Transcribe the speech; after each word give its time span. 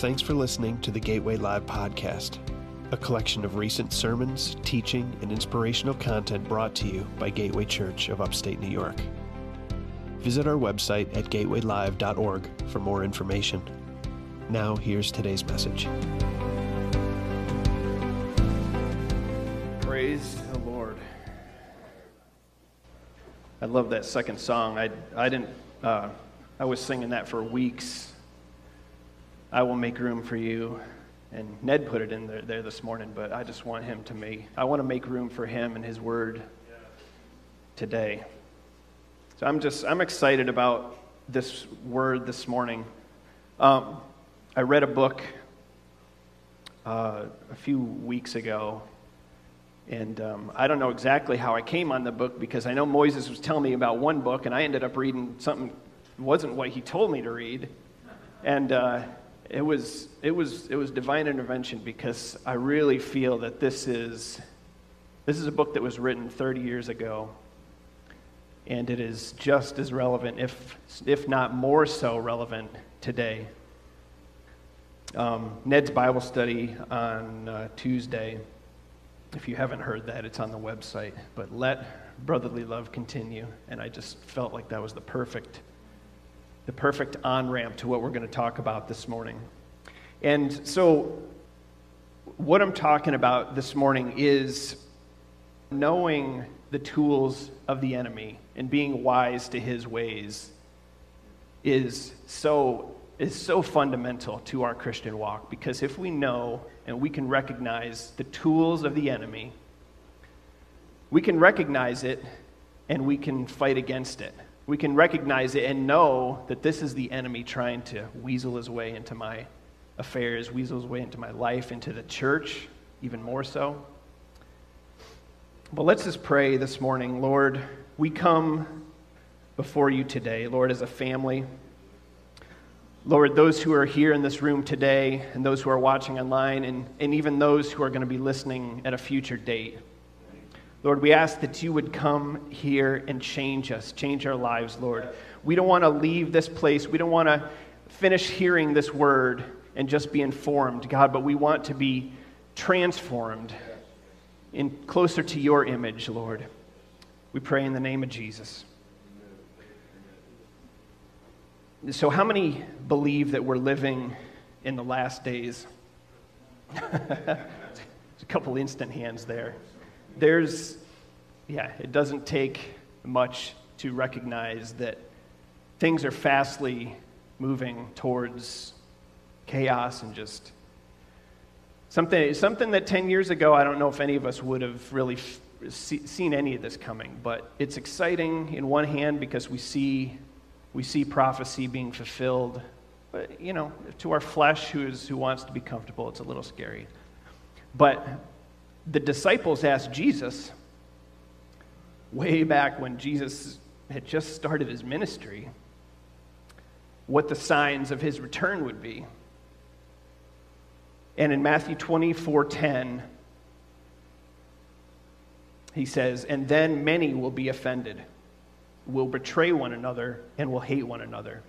Thanks 0.00 0.22
for 0.22 0.32
listening 0.32 0.80
to 0.80 0.90
the 0.90 0.98
Gateway 0.98 1.36
Live 1.36 1.66
podcast, 1.66 2.38
a 2.90 2.96
collection 2.96 3.44
of 3.44 3.56
recent 3.56 3.92
sermons, 3.92 4.56
teaching, 4.62 5.14
and 5.20 5.30
inspirational 5.30 5.92
content 5.92 6.48
brought 6.48 6.74
to 6.76 6.86
you 6.86 7.06
by 7.18 7.28
Gateway 7.28 7.66
Church 7.66 8.08
of 8.08 8.22
Upstate 8.22 8.60
New 8.60 8.70
York. 8.70 8.96
Visit 10.20 10.46
our 10.46 10.54
website 10.54 11.14
at 11.14 11.26
gatewaylive.org 11.26 12.48
for 12.68 12.78
more 12.78 13.04
information. 13.04 13.60
Now, 14.48 14.74
here's 14.74 15.12
today's 15.12 15.44
message. 15.44 15.86
Praise 19.82 20.40
the 20.50 20.60
Lord. 20.60 20.96
I 23.60 23.66
love 23.66 23.90
that 23.90 24.06
second 24.06 24.40
song. 24.40 24.78
I, 24.78 24.88
I 25.14 25.28
didn't, 25.28 25.50
uh, 25.82 26.08
I 26.58 26.64
was 26.64 26.80
singing 26.80 27.10
that 27.10 27.28
for 27.28 27.42
weeks. 27.42 28.09
I 29.52 29.62
will 29.62 29.74
make 29.74 29.98
room 29.98 30.22
for 30.22 30.36
you. 30.36 30.80
And 31.32 31.62
Ned 31.62 31.88
put 31.88 32.02
it 32.02 32.12
in 32.12 32.26
there, 32.26 32.42
there 32.42 32.62
this 32.62 32.82
morning, 32.82 33.12
but 33.14 33.32
I 33.32 33.42
just 33.42 33.66
want 33.66 33.84
him 33.84 34.02
to 34.04 34.14
make, 34.14 34.46
I 34.56 34.64
want 34.64 34.80
to 34.80 34.84
make 34.84 35.06
room 35.06 35.28
for 35.28 35.46
him 35.46 35.76
and 35.76 35.84
his 35.84 36.00
word 36.00 36.42
today. 37.74 38.22
So 39.38 39.46
I'm 39.46 39.58
just, 39.58 39.84
I'm 39.84 40.00
excited 40.00 40.48
about 40.48 40.98
this 41.28 41.66
word 41.84 42.26
this 42.26 42.46
morning. 42.46 42.84
Um, 43.58 43.96
I 44.54 44.62
read 44.62 44.82
a 44.82 44.88
book 44.88 45.22
uh, 46.86 47.24
a 47.50 47.54
few 47.56 47.78
weeks 47.78 48.34
ago, 48.36 48.82
and 49.88 50.20
um, 50.20 50.52
I 50.54 50.68
don't 50.68 50.78
know 50.78 50.90
exactly 50.90 51.36
how 51.36 51.56
I 51.56 51.62
came 51.62 51.90
on 51.90 52.04
the 52.04 52.12
book 52.12 52.38
because 52.38 52.66
I 52.66 52.74
know 52.74 52.86
Moises 52.86 53.28
was 53.28 53.40
telling 53.40 53.62
me 53.62 53.72
about 53.72 53.98
one 53.98 54.20
book, 54.20 54.46
and 54.46 54.54
I 54.54 54.62
ended 54.62 54.84
up 54.84 54.96
reading 54.96 55.34
something 55.38 55.72
wasn't 56.18 56.54
what 56.54 56.68
he 56.68 56.80
told 56.80 57.10
me 57.10 57.22
to 57.22 57.30
read. 57.30 57.68
And 58.44 58.72
uh, 58.72 59.02
it 59.50 59.62
was, 59.62 60.08
it, 60.22 60.30
was, 60.30 60.68
it 60.68 60.76
was 60.76 60.92
divine 60.92 61.26
intervention 61.26 61.80
because 61.80 62.38
I 62.46 62.52
really 62.52 63.00
feel 63.00 63.38
that 63.38 63.58
this 63.58 63.88
is, 63.88 64.40
this 65.26 65.38
is 65.38 65.46
a 65.46 65.52
book 65.52 65.74
that 65.74 65.82
was 65.82 65.98
written 65.98 66.28
30 66.28 66.60
years 66.60 66.88
ago. 66.88 67.30
And 68.68 68.88
it 68.88 69.00
is 69.00 69.32
just 69.32 69.80
as 69.80 69.92
relevant, 69.92 70.38
if, 70.38 70.78
if 71.04 71.26
not 71.26 71.52
more 71.52 71.84
so 71.84 72.16
relevant 72.16 72.70
today. 73.00 73.48
Um, 75.16 75.58
Ned's 75.64 75.90
Bible 75.90 76.20
study 76.20 76.76
on 76.88 77.48
uh, 77.48 77.68
Tuesday, 77.74 78.38
if 79.34 79.48
you 79.48 79.56
haven't 79.56 79.80
heard 79.80 80.06
that, 80.06 80.24
it's 80.24 80.38
on 80.38 80.52
the 80.52 80.58
website. 80.58 81.14
But 81.34 81.52
let 81.52 82.24
brotherly 82.24 82.64
love 82.64 82.92
continue. 82.92 83.48
And 83.68 83.80
I 83.80 83.88
just 83.88 84.18
felt 84.18 84.52
like 84.52 84.68
that 84.68 84.80
was 84.80 84.92
the 84.92 85.00
perfect 85.00 85.62
the 86.66 86.72
perfect 86.72 87.16
on 87.24 87.50
ramp 87.50 87.76
to 87.76 87.88
what 87.88 88.02
we're 88.02 88.10
going 88.10 88.26
to 88.26 88.32
talk 88.32 88.58
about 88.58 88.88
this 88.88 89.08
morning. 89.08 89.40
And 90.22 90.66
so, 90.66 91.22
what 92.36 92.62
I'm 92.62 92.72
talking 92.72 93.14
about 93.14 93.54
this 93.54 93.74
morning 93.74 94.14
is 94.16 94.76
knowing 95.70 96.44
the 96.70 96.78
tools 96.78 97.50
of 97.68 97.80
the 97.80 97.94
enemy 97.94 98.38
and 98.56 98.70
being 98.70 99.02
wise 99.02 99.48
to 99.48 99.60
his 99.60 99.86
ways 99.86 100.50
is 101.64 102.12
so 102.26 102.94
is 103.18 103.34
so 103.34 103.60
fundamental 103.60 104.38
to 104.40 104.62
our 104.62 104.74
Christian 104.74 105.18
walk 105.18 105.50
because 105.50 105.82
if 105.82 105.98
we 105.98 106.10
know 106.10 106.64
and 106.86 107.00
we 107.00 107.10
can 107.10 107.28
recognize 107.28 108.12
the 108.16 108.24
tools 108.24 108.82
of 108.82 108.94
the 108.94 109.10
enemy, 109.10 109.52
we 111.10 111.20
can 111.20 111.38
recognize 111.38 112.02
it 112.02 112.24
and 112.88 113.04
we 113.04 113.18
can 113.18 113.46
fight 113.46 113.76
against 113.76 114.22
it 114.22 114.34
we 114.66 114.76
can 114.76 114.94
recognize 114.94 115.54
it 115.54 115.64
and 115.64 115.86
know 115.86 116.44
that 116.48 116.62
this 116.62 116.82
is 116.82 116.94
the 116.94 117.10
enemy 117.10 117.42
trying 117.42 117.82
to 117.82 118.06
weasel 118.22 118.56
his 118.56 118.70
way 118.70 118.94
into 118.94 119.14
my 119.14 119.46
affairs, 119.98 120.50
weasel 120.50 120.80
his 120.80 120.86
way 120.88 121.00
into 121.00 121.18
my 121.18 121.30
life, 121.30 121.72
into 121.72 121.92
the 121.92 122.02
church, 122.04 122.68
even 123.02 123.22
more 123.22 123.44
so. 123.44 123.84
But 125.72 125.82
let's 125.82 126.04
just 126.04 126.22
pray 126.22 126.56
this 126.56 126.80
morning. 126.80 127.20
Lord, 127.20 127.60
we 127.96 128.10
come 128.10 128.84
before 129.56 129.90
you 129.90 130.04
today, 130.04 130.46
Lord, 130.46 130.70
as 130.70 130.82
a 130.82 130.86
family. 130.86 131.44
Lord, 133.04 133.34
those 133.36 133.62
who 133.62 133.72
are 133.72 133.86
here 133.86 134.12
in 134.12 134.22
this 134.22 134.42
room 134.42 134.62
today, 134.62 135.24
and 135.32 135.44
those 135.44 135.62
who 135.62 135.70
are 135.70 135.78
watching 135.78 136.18
online, 136.18 136.64
and, 136.64 136.86
and 136.98 137.14
even 137.14 137.38
those 137.38 137.72
who 137.72 137.82
are 137.82 137.88
going 137.88 138.00
to 138.00 138.06
be 138.06 138.18
listening 138.18 138.82
at 138.84 138.94
a 138.94 138.98
future 138.98 139.36
date. 139.36 139.78
Lord, 140.82 141.02
we 141.02 141.12
ask 141.12 141.40
that 141.40 141.62
you 141.62 141.74
would 141.74 141.92
come 141.92 142.50
here 142.50 143.04
and 143.06 143.20
change 143.20 143.70
us, 143.70 143.92
change 143.92 144.24
our 144.24 144.34
lives, 144.34 144.78
Lord. 144.80 145.10
We 145.44 145.54
don't 145.54 145.68
want 145.68 145.84
to 145.84 145.90
leave 145.90 146.32
this 146.32 146.48
place. 146.48 146.88
We 146.88 146.96
don't 146.96 147.10
want 147.10 147.28
to 147.28 147.50
finish 147.88 148.30
hearing 148.30 148.72
this 148.72 148.92
word 148.94 149.44
and 149.76 149.88
just 149.88 150.10
be 150.10 150.22
informed, 150.22 150.88
God, 150.88 151.12
but 151.12 151.22
we 151.22 151.34
want 151.34 151.64
to 151.64 151.74
be 151.74 152.12
transformed 152.54 153.52
in 154.54 154.70
closer 154.86 155.22
to 155.22 155.40
your 155.40 155.66
image, 155.66 156.08
Lord. 156.08 156.46
We 157.34 157.40
pray 157.40 157.64
in 157.64 157.74
the 157.74 157.80
name 157.80 158.02
of 158.02 158.08
Jesus. 158.08 158.64
So, 161.90 162.10
how 162.10 162.24
many 162.24 162.64
believe 162.88 163.32
that 163.32 163.44
we're 163.44 163.56
living 163.56 164.14
in 164.64 164.76
the 164.76 164.84
last 164.84 165.24
days? 165.24 165.66
a 166.74 167.46
couple 168.28 168.56
instant 168.56 168.92
hands 168.92 169.24
there 169.24 169.54
there's, 170.18 170.76
yeah, 171.48 171.72
it 171.78 171.92
doesn't 171.92 172.26
take 172.26 172.74
much 173.04 173.54
to 173.78 173.92
recognize 173.92 174.72
that 174.74 174.98
things 175.78 176.04
are 176.04 176.10
fastly 176.10 176.94
moving 177.38 177.88
towards 177.94 178.74
chaos 179.46 180.02
and 180.02 180.14
just 180.14 180.52
something, 181.88 182.34
something 182.34 182.70
that 182.70 182.86
10 182.86 183.08
years 183.10 183.30
ago, 183.30 183.54
I 183.54 183.64
don't 183.64 183.78
know 183.78 183.88
if 183.88 184.00
any 184.00 184.16
of 184.16 184.26
us 184.26 184.42
would 184.42 184.62
have 184.62 184.92
really 184.92 185.14
f- 185.14 185.40
see, 185.70 186.06
seen 186.06 186.34
any 186.34 186.54
of 186.54 186.62
this 186.62 186.76
coming, 186.76 187.18
but 187.22 187.50
it's 187.58 187.76
exciting 187.76 188.54
in 188.54 188.68
one 188.68 188.84
hand 188.84 189.20
because 189.20 189.48
we 189.48 189.58
see, 189.58 190.18
we 190.74 190.82
see 190.82 191.04
prophecy 191.04 191.66
being 191.66 191.92
fulfilled. 191.92 192.60
But, 193.10 193.40
you 193.40 193.52
know, 193.52 193.72
to 193.98 194.12
our 194.12 194.20
flesh 194.20 194.68
who, 194.68 194.86
is, 194.86 195.08
who 195.08 195.16
wants 195.16 195.44
to 195.44 195.52
be 195.52 195.60
comfortable, 195.60 196.08
it's 196.08 196.20
a 196.20 196.24
little 196.24 196.42
scary. 196.42 196.86
But 197.74 198.06
the 198.86 199.00
disciples 199.00 199.64
asked 199.64 199.92
Jesus, 199.92 200.50
way 202.12 202.42
back 202.42 202.80
when 202.80 202.98
Jesus 202.98 203.58
had 203.90 204.04
just 204.04 204.34
started 204.34 204.68
his 204.68 204.84
ministry, 204.84 205.48
what 207.06 207.28
the 207.28 207.34
signs 207.34 207.90
of 207.90 208.00
his 208.00 208.20
return 208.20 208.64
would 208.64 208.80
be. 208.80 209.04
And 211.18 211.32
in 211.32 211.42
Matthew 211.42 211.74
24 211.74 212.44
10, 212.46 213.02
he 215.74 215.84
says, 215.84 216.24
And 216.24 216.48
then 216.48 216.84
many 216.84 217.14
will 217.14 217.30
be 217.30 217.48
offended, 217.48 218.02
will 218.86 219.06
betray 219.06 219.52
one 219.52 219.72
another, 219.72 220.20
and 220.38 220.50
will 220.50 220.60
hate 220.60 220.86
one 220.86 221.00
another. 221.00 221.42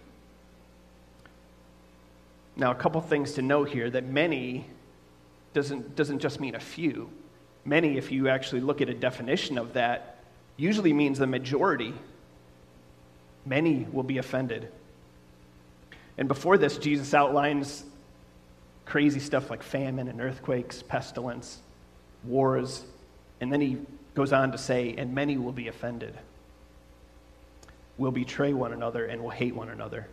Now, 2.56 2.72
a 2.72 2.76
couple 2.76 3.00
things 3.02 3.34
to 3.34 3.42
note 3.42 3.70
here 3.70 3.90
that 3.90 4.06
many 4.06 4.66
doesn't, 5.54 5.96
doesn't 5.96 6.20
just 6.20 6.40
mean 6.40 6.56
a 6.56 6.60
few. 6.60 7.10
Many, 7.64 7.98
if 7.98 8.12
you 8.12 8.28
actually 8.28 8.62
look 8.62 8.82
at 8.82 8.90
a 8.90 8.94
definition 8.94 9.58
of 9.58 9.74
that, 9.74 10.18
usually 10.58 10.94
means 10.94 11.20
the 11.20 11.28
majority. 11.28 11.94
Many 13.46 13.88
will 13.92 14.04
be 14.04 14.18
offended. 14.18 14.70
And 16.18 16.28
before 16.28 16.58
this, 16.58 16.78
Jesus 16.78 17.14
outlines 17.14 17.84
crazy 18.86 19.20
stuff 19.20 19.50
like 19.50 19.64
famine 19.64 20.08
and 20.08 20.20
earthquakes, 20.20 20.84
pestilence, 20.84 21.60
wars, 22.24 22.84
and 23.40 23.52
then 23.52 23.62
he 23.62 23.78
goes 24.14 24.34
on 24.34 24.52
to 24.52 24.58
say, 24.58 24.94
and 24.98 25.16
many 25.16 25.38
will 25.38 25.52
be 25.52 25.68
offended, 25.68 26.14
will 27.98 28.12
betray 28.12 28.54
one 28.54 28.74
another, 28.74 29.06
and 29.06 29.22
will 29.24 29.30
hate 29.30 29.56
one 29.56 29.70
another. 29.70 30.08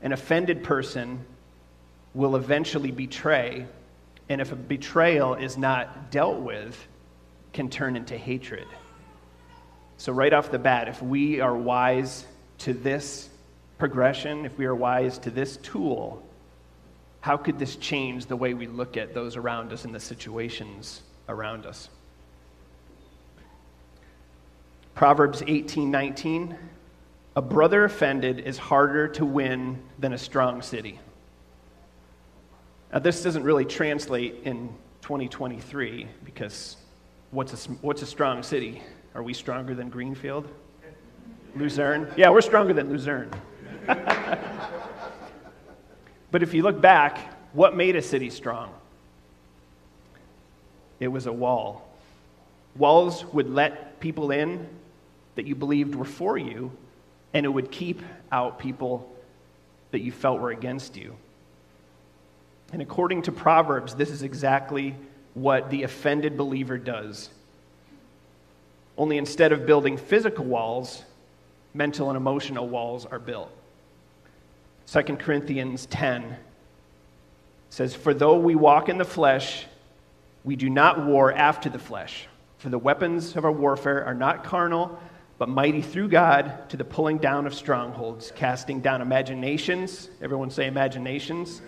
An 0.00 0.12
offended 0.12 0.62
person 0.62 1.24
will 2.14 2.36
eventually 2.36 2.92
betray 2.92 3.66
and 4.28 4.40
if 4.40 4.52
a 4.52 4.56
betrayal 4.56 5.34
is 5.34 5.56
not 5.56 6.10
dealt 6.10 6.40
with, 6.40 6.86
can 7.52 7.70
turn 7.70 7.96
into 7.96 8.16
hatred. 8.16 8.66
So, 9.96 10.12
right 10.12 10.32
off 10.32 10.50
the 10.50 10.58
bat, 10.58 10.88
if 10.88 11.02
we 11.02 11.40
are 11.40 11.56
wise 11.56 12.26
to 12.58 12.72
this 12.72 13.28
progression, 13.78 14.44
if 14.44 14.56
we 14.58 14.66
are 14.66 14.74
wise 14.74 15.18
to 15.18 15.30
this 15.30 15.56
tool, 15.58 16.22
how 17.20 17.36
could 17.36 17.58
this 17.58 17.76
change 17.76 18.26
the 18.26 18.36
way 18.36 18.54
we 18.54 18.66
look 18.66 18.96
at 18.96 19.14
those 19.14 19.36
around 19.36 19.72
us 19.72 19.84
and 19.84 19.94
the 19.94 20.00
situations 20.00 21.02
around 21.28 21.66
us? 21.66 21.88
Proverbs 24.94 25.42
18:19 25.42 26.56
A 27.36 27.42
brother 27.42 27.84
offended 27.84 28.40
is 28.40 28.58
harder 28.58 29.08
to 29.08 29.24
win 29.24 29.82
than 29.98 30.12
a 30.12 30.18
strong 30.18 30.60
city. 30.60 30.98
Now, 32.92 32.98
this 33.00 33.22
doesn't 33.22 33.42
really 33.42 33.64
translate 33.64 34.36
in 34.44 34.68
2023 35.02 36.08
because 36.24 36.76
what's 37.30 37.66
a, 37.66 37.70
what's 37.82 38.02
a 38.02 38.06
strong 38.06 38.42
city? 38.42 38.82
Are 39.14 39.22
we 39.22 39.34
stronger 39.34 39.74
than 39.74 39.88
Greenfield? 39.90 40.48
Luzerne? 41.54 42.12
Yeah, 42.16 42.30
we're 42.30 42.40
stronger 42.40 42.72
than 42.72 42.90
Luzerne. 42.90 43.30
But 46.30 46.42
if 46.42 46.54
you 46.54 46.62
look 46.62 46.80
back, 46.80 47.34
what 47.52 47.76
made 47.76 47.96
a 47.96 48.02
city 48.02 48.30
strong? 48.30 48.72
It 51.00 51.08
was 51.08 51.26
a 51.26 51.32
wall. 51.32 51.88
Walls 52.76 53.24
would 53.26 53.50
let 53.50 54.00
people 54.00 54.30
in 54.30 54.68
that 55.36 55.46
you 55.46 55.54
believed 55.54 55.94
were 55.94 56.04
for 56.04 56.36
you, 56.36 56.72
and 57.32 57.46
it 57.46 57.48
would 57.48 57.70
keep 57.70 58.02
out 58.30 58.58
people 58.58 59.10
that 59.90 60.00
you 60.00 60.12
felt 60.12 60.40
were 60.40 60.50
against 60.50 60.96
you. 60.96 61.16
And 62.72 62.82
according 62.82 63.22
to 63.22 63.32
Proverbs, 63.32 63.94
this 63.94 64.10
is 64.10 64.22
exactly 64.22 64.94
what 65.34 65.70
the 65.70 65.84
offended 65.84 66.36
believer 66.36 66.76
does. 66.76 67.30
Only 68.96 69.16
instead 69.16 69.52
of 69.52 69.64
building 69.64 69.96
physical 69.96 70.44
walls, 70.44 71.02
mental 71.72 72.10
and 72.10 72.16
emotional 72.16 72.68
walls 72.68 73.06
are 73.06 73.18
built. 73.18 73.50
2 74.86 75.02
Corinthians 75.16 75.86
10 75.86 76.36
says, 77.70 77.94
For 77.94 78.12
though 78.12 78.38
we 78.38 78.54
walk 78.54 78.88
in 78.88 78.98
the 78.98 79.04
flesh, 79.04 79.66
we 80.44 80.56
do 80.56 80.68
not 80.68 81.04
war 81.04 81.32
after 81.32 81.68
the 81.68 81.78
flesh. 81.78 82.26
For 82.58 82.70
the 82.70 82.78
weapons 82.78 83.36
of 83.36 83.44
our 83.44 83.52
warfare 83.52 84.04
are 84.04 84.14
not 84.14 84.44
carnal, 84.44 84.98
but 85.38 85.48
mighty 85.48 85.82
through 85.82 86.08
God 86.08 86.68
to 86.70 86.76
the 86.76 86.84
pulling 86.84 87.18
down 87.18 87.46
of 87.46 87.54
strongholds, 87.54 88.32
casting 88.34 88.80
down 88.80 89.00
imaginations. 89.00 90.10
Everyone 90.20 90.50
say 90.50 90.66
imaginations. 90.66 91.62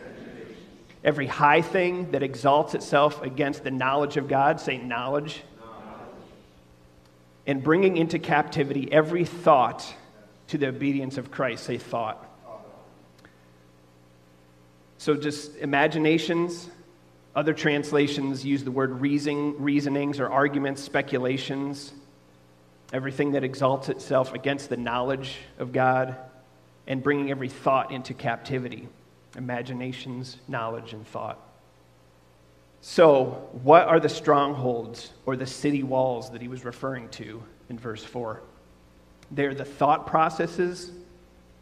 Every 1.02 1.26
high 1.26 1.62
thing 1.62 2.10
that 2.10 2.22
exalts 2.22 2.74
itself 2.74 3.22
against 3.22 3.64
the 3.64 3.70
knowledge 3.70 4.16
of 4.16 4.28
God, 4.28 4.60
say 4.60 4.76
knowledge. 4.76 5.42
And 7.46 7.62
bringing 7.62 7.96
into 7.96 8.18
captivity 8.18 8.92
every 8.92 9.24
thought 9.24 9.94
to 10.48 10.58
the 10.58 10.68
obedience 10.68 11.16
of 11.16 11.30
Christ, 11.30 11.64
say 11.64 11.78
thought. 11.78 12.26
So 14.98 15.14
just 15.14 15.56
imaginations. 15.56 16.68
Other 17.34 17.54
translations 17.54 18.44
use 18.44 18.64
the 18.64 18.70
word 18.70 19.00
reasoning, 19.00 19.62
reasonings 19.62 20.20
or 20.20 20.28
arguments, 20.28 20.82
speculations, 20.82 21.94
everything 22.92 23.32
that 23.32 23.42
exalts 23.42 23.88
itself 23.88 24.34
against 24.34 24.68
the 24.68 24.76
knowledge 24.76 25.38
of 25.58 25.72
God, 25.72 26.16
and 26.86 27.02
bringing 27.02 27.30
every 27.30 27.48
thought 27.48 27.92
into 27.92 28.12
captivity 28.12 28.88
imaginations, 29.36 30.36
knowledge, 30.48 30.92
and 30.92 31.06
thought. 31.06 31.38
So, 32.82 33.48
what 33.62 33.86
are 33.86 34.00
the 34.00 34.08
strongholds 34.08 35.12
or 35.26 35.36
the 35.36 35.46
city 35.46 35.82
walls 35.82 36.30
that 36.30 36.40
he 36.40 36.48
was 36.48 36.64
referring 36.64 37.08
to 37.10 37.42
in 37.68 37.78
verse 37.78 38.02
4? 38.02 38.40
They're 39.30 39.54
the 39.54 39.64
thought 39.64 40.06
processes, 40.06 40.90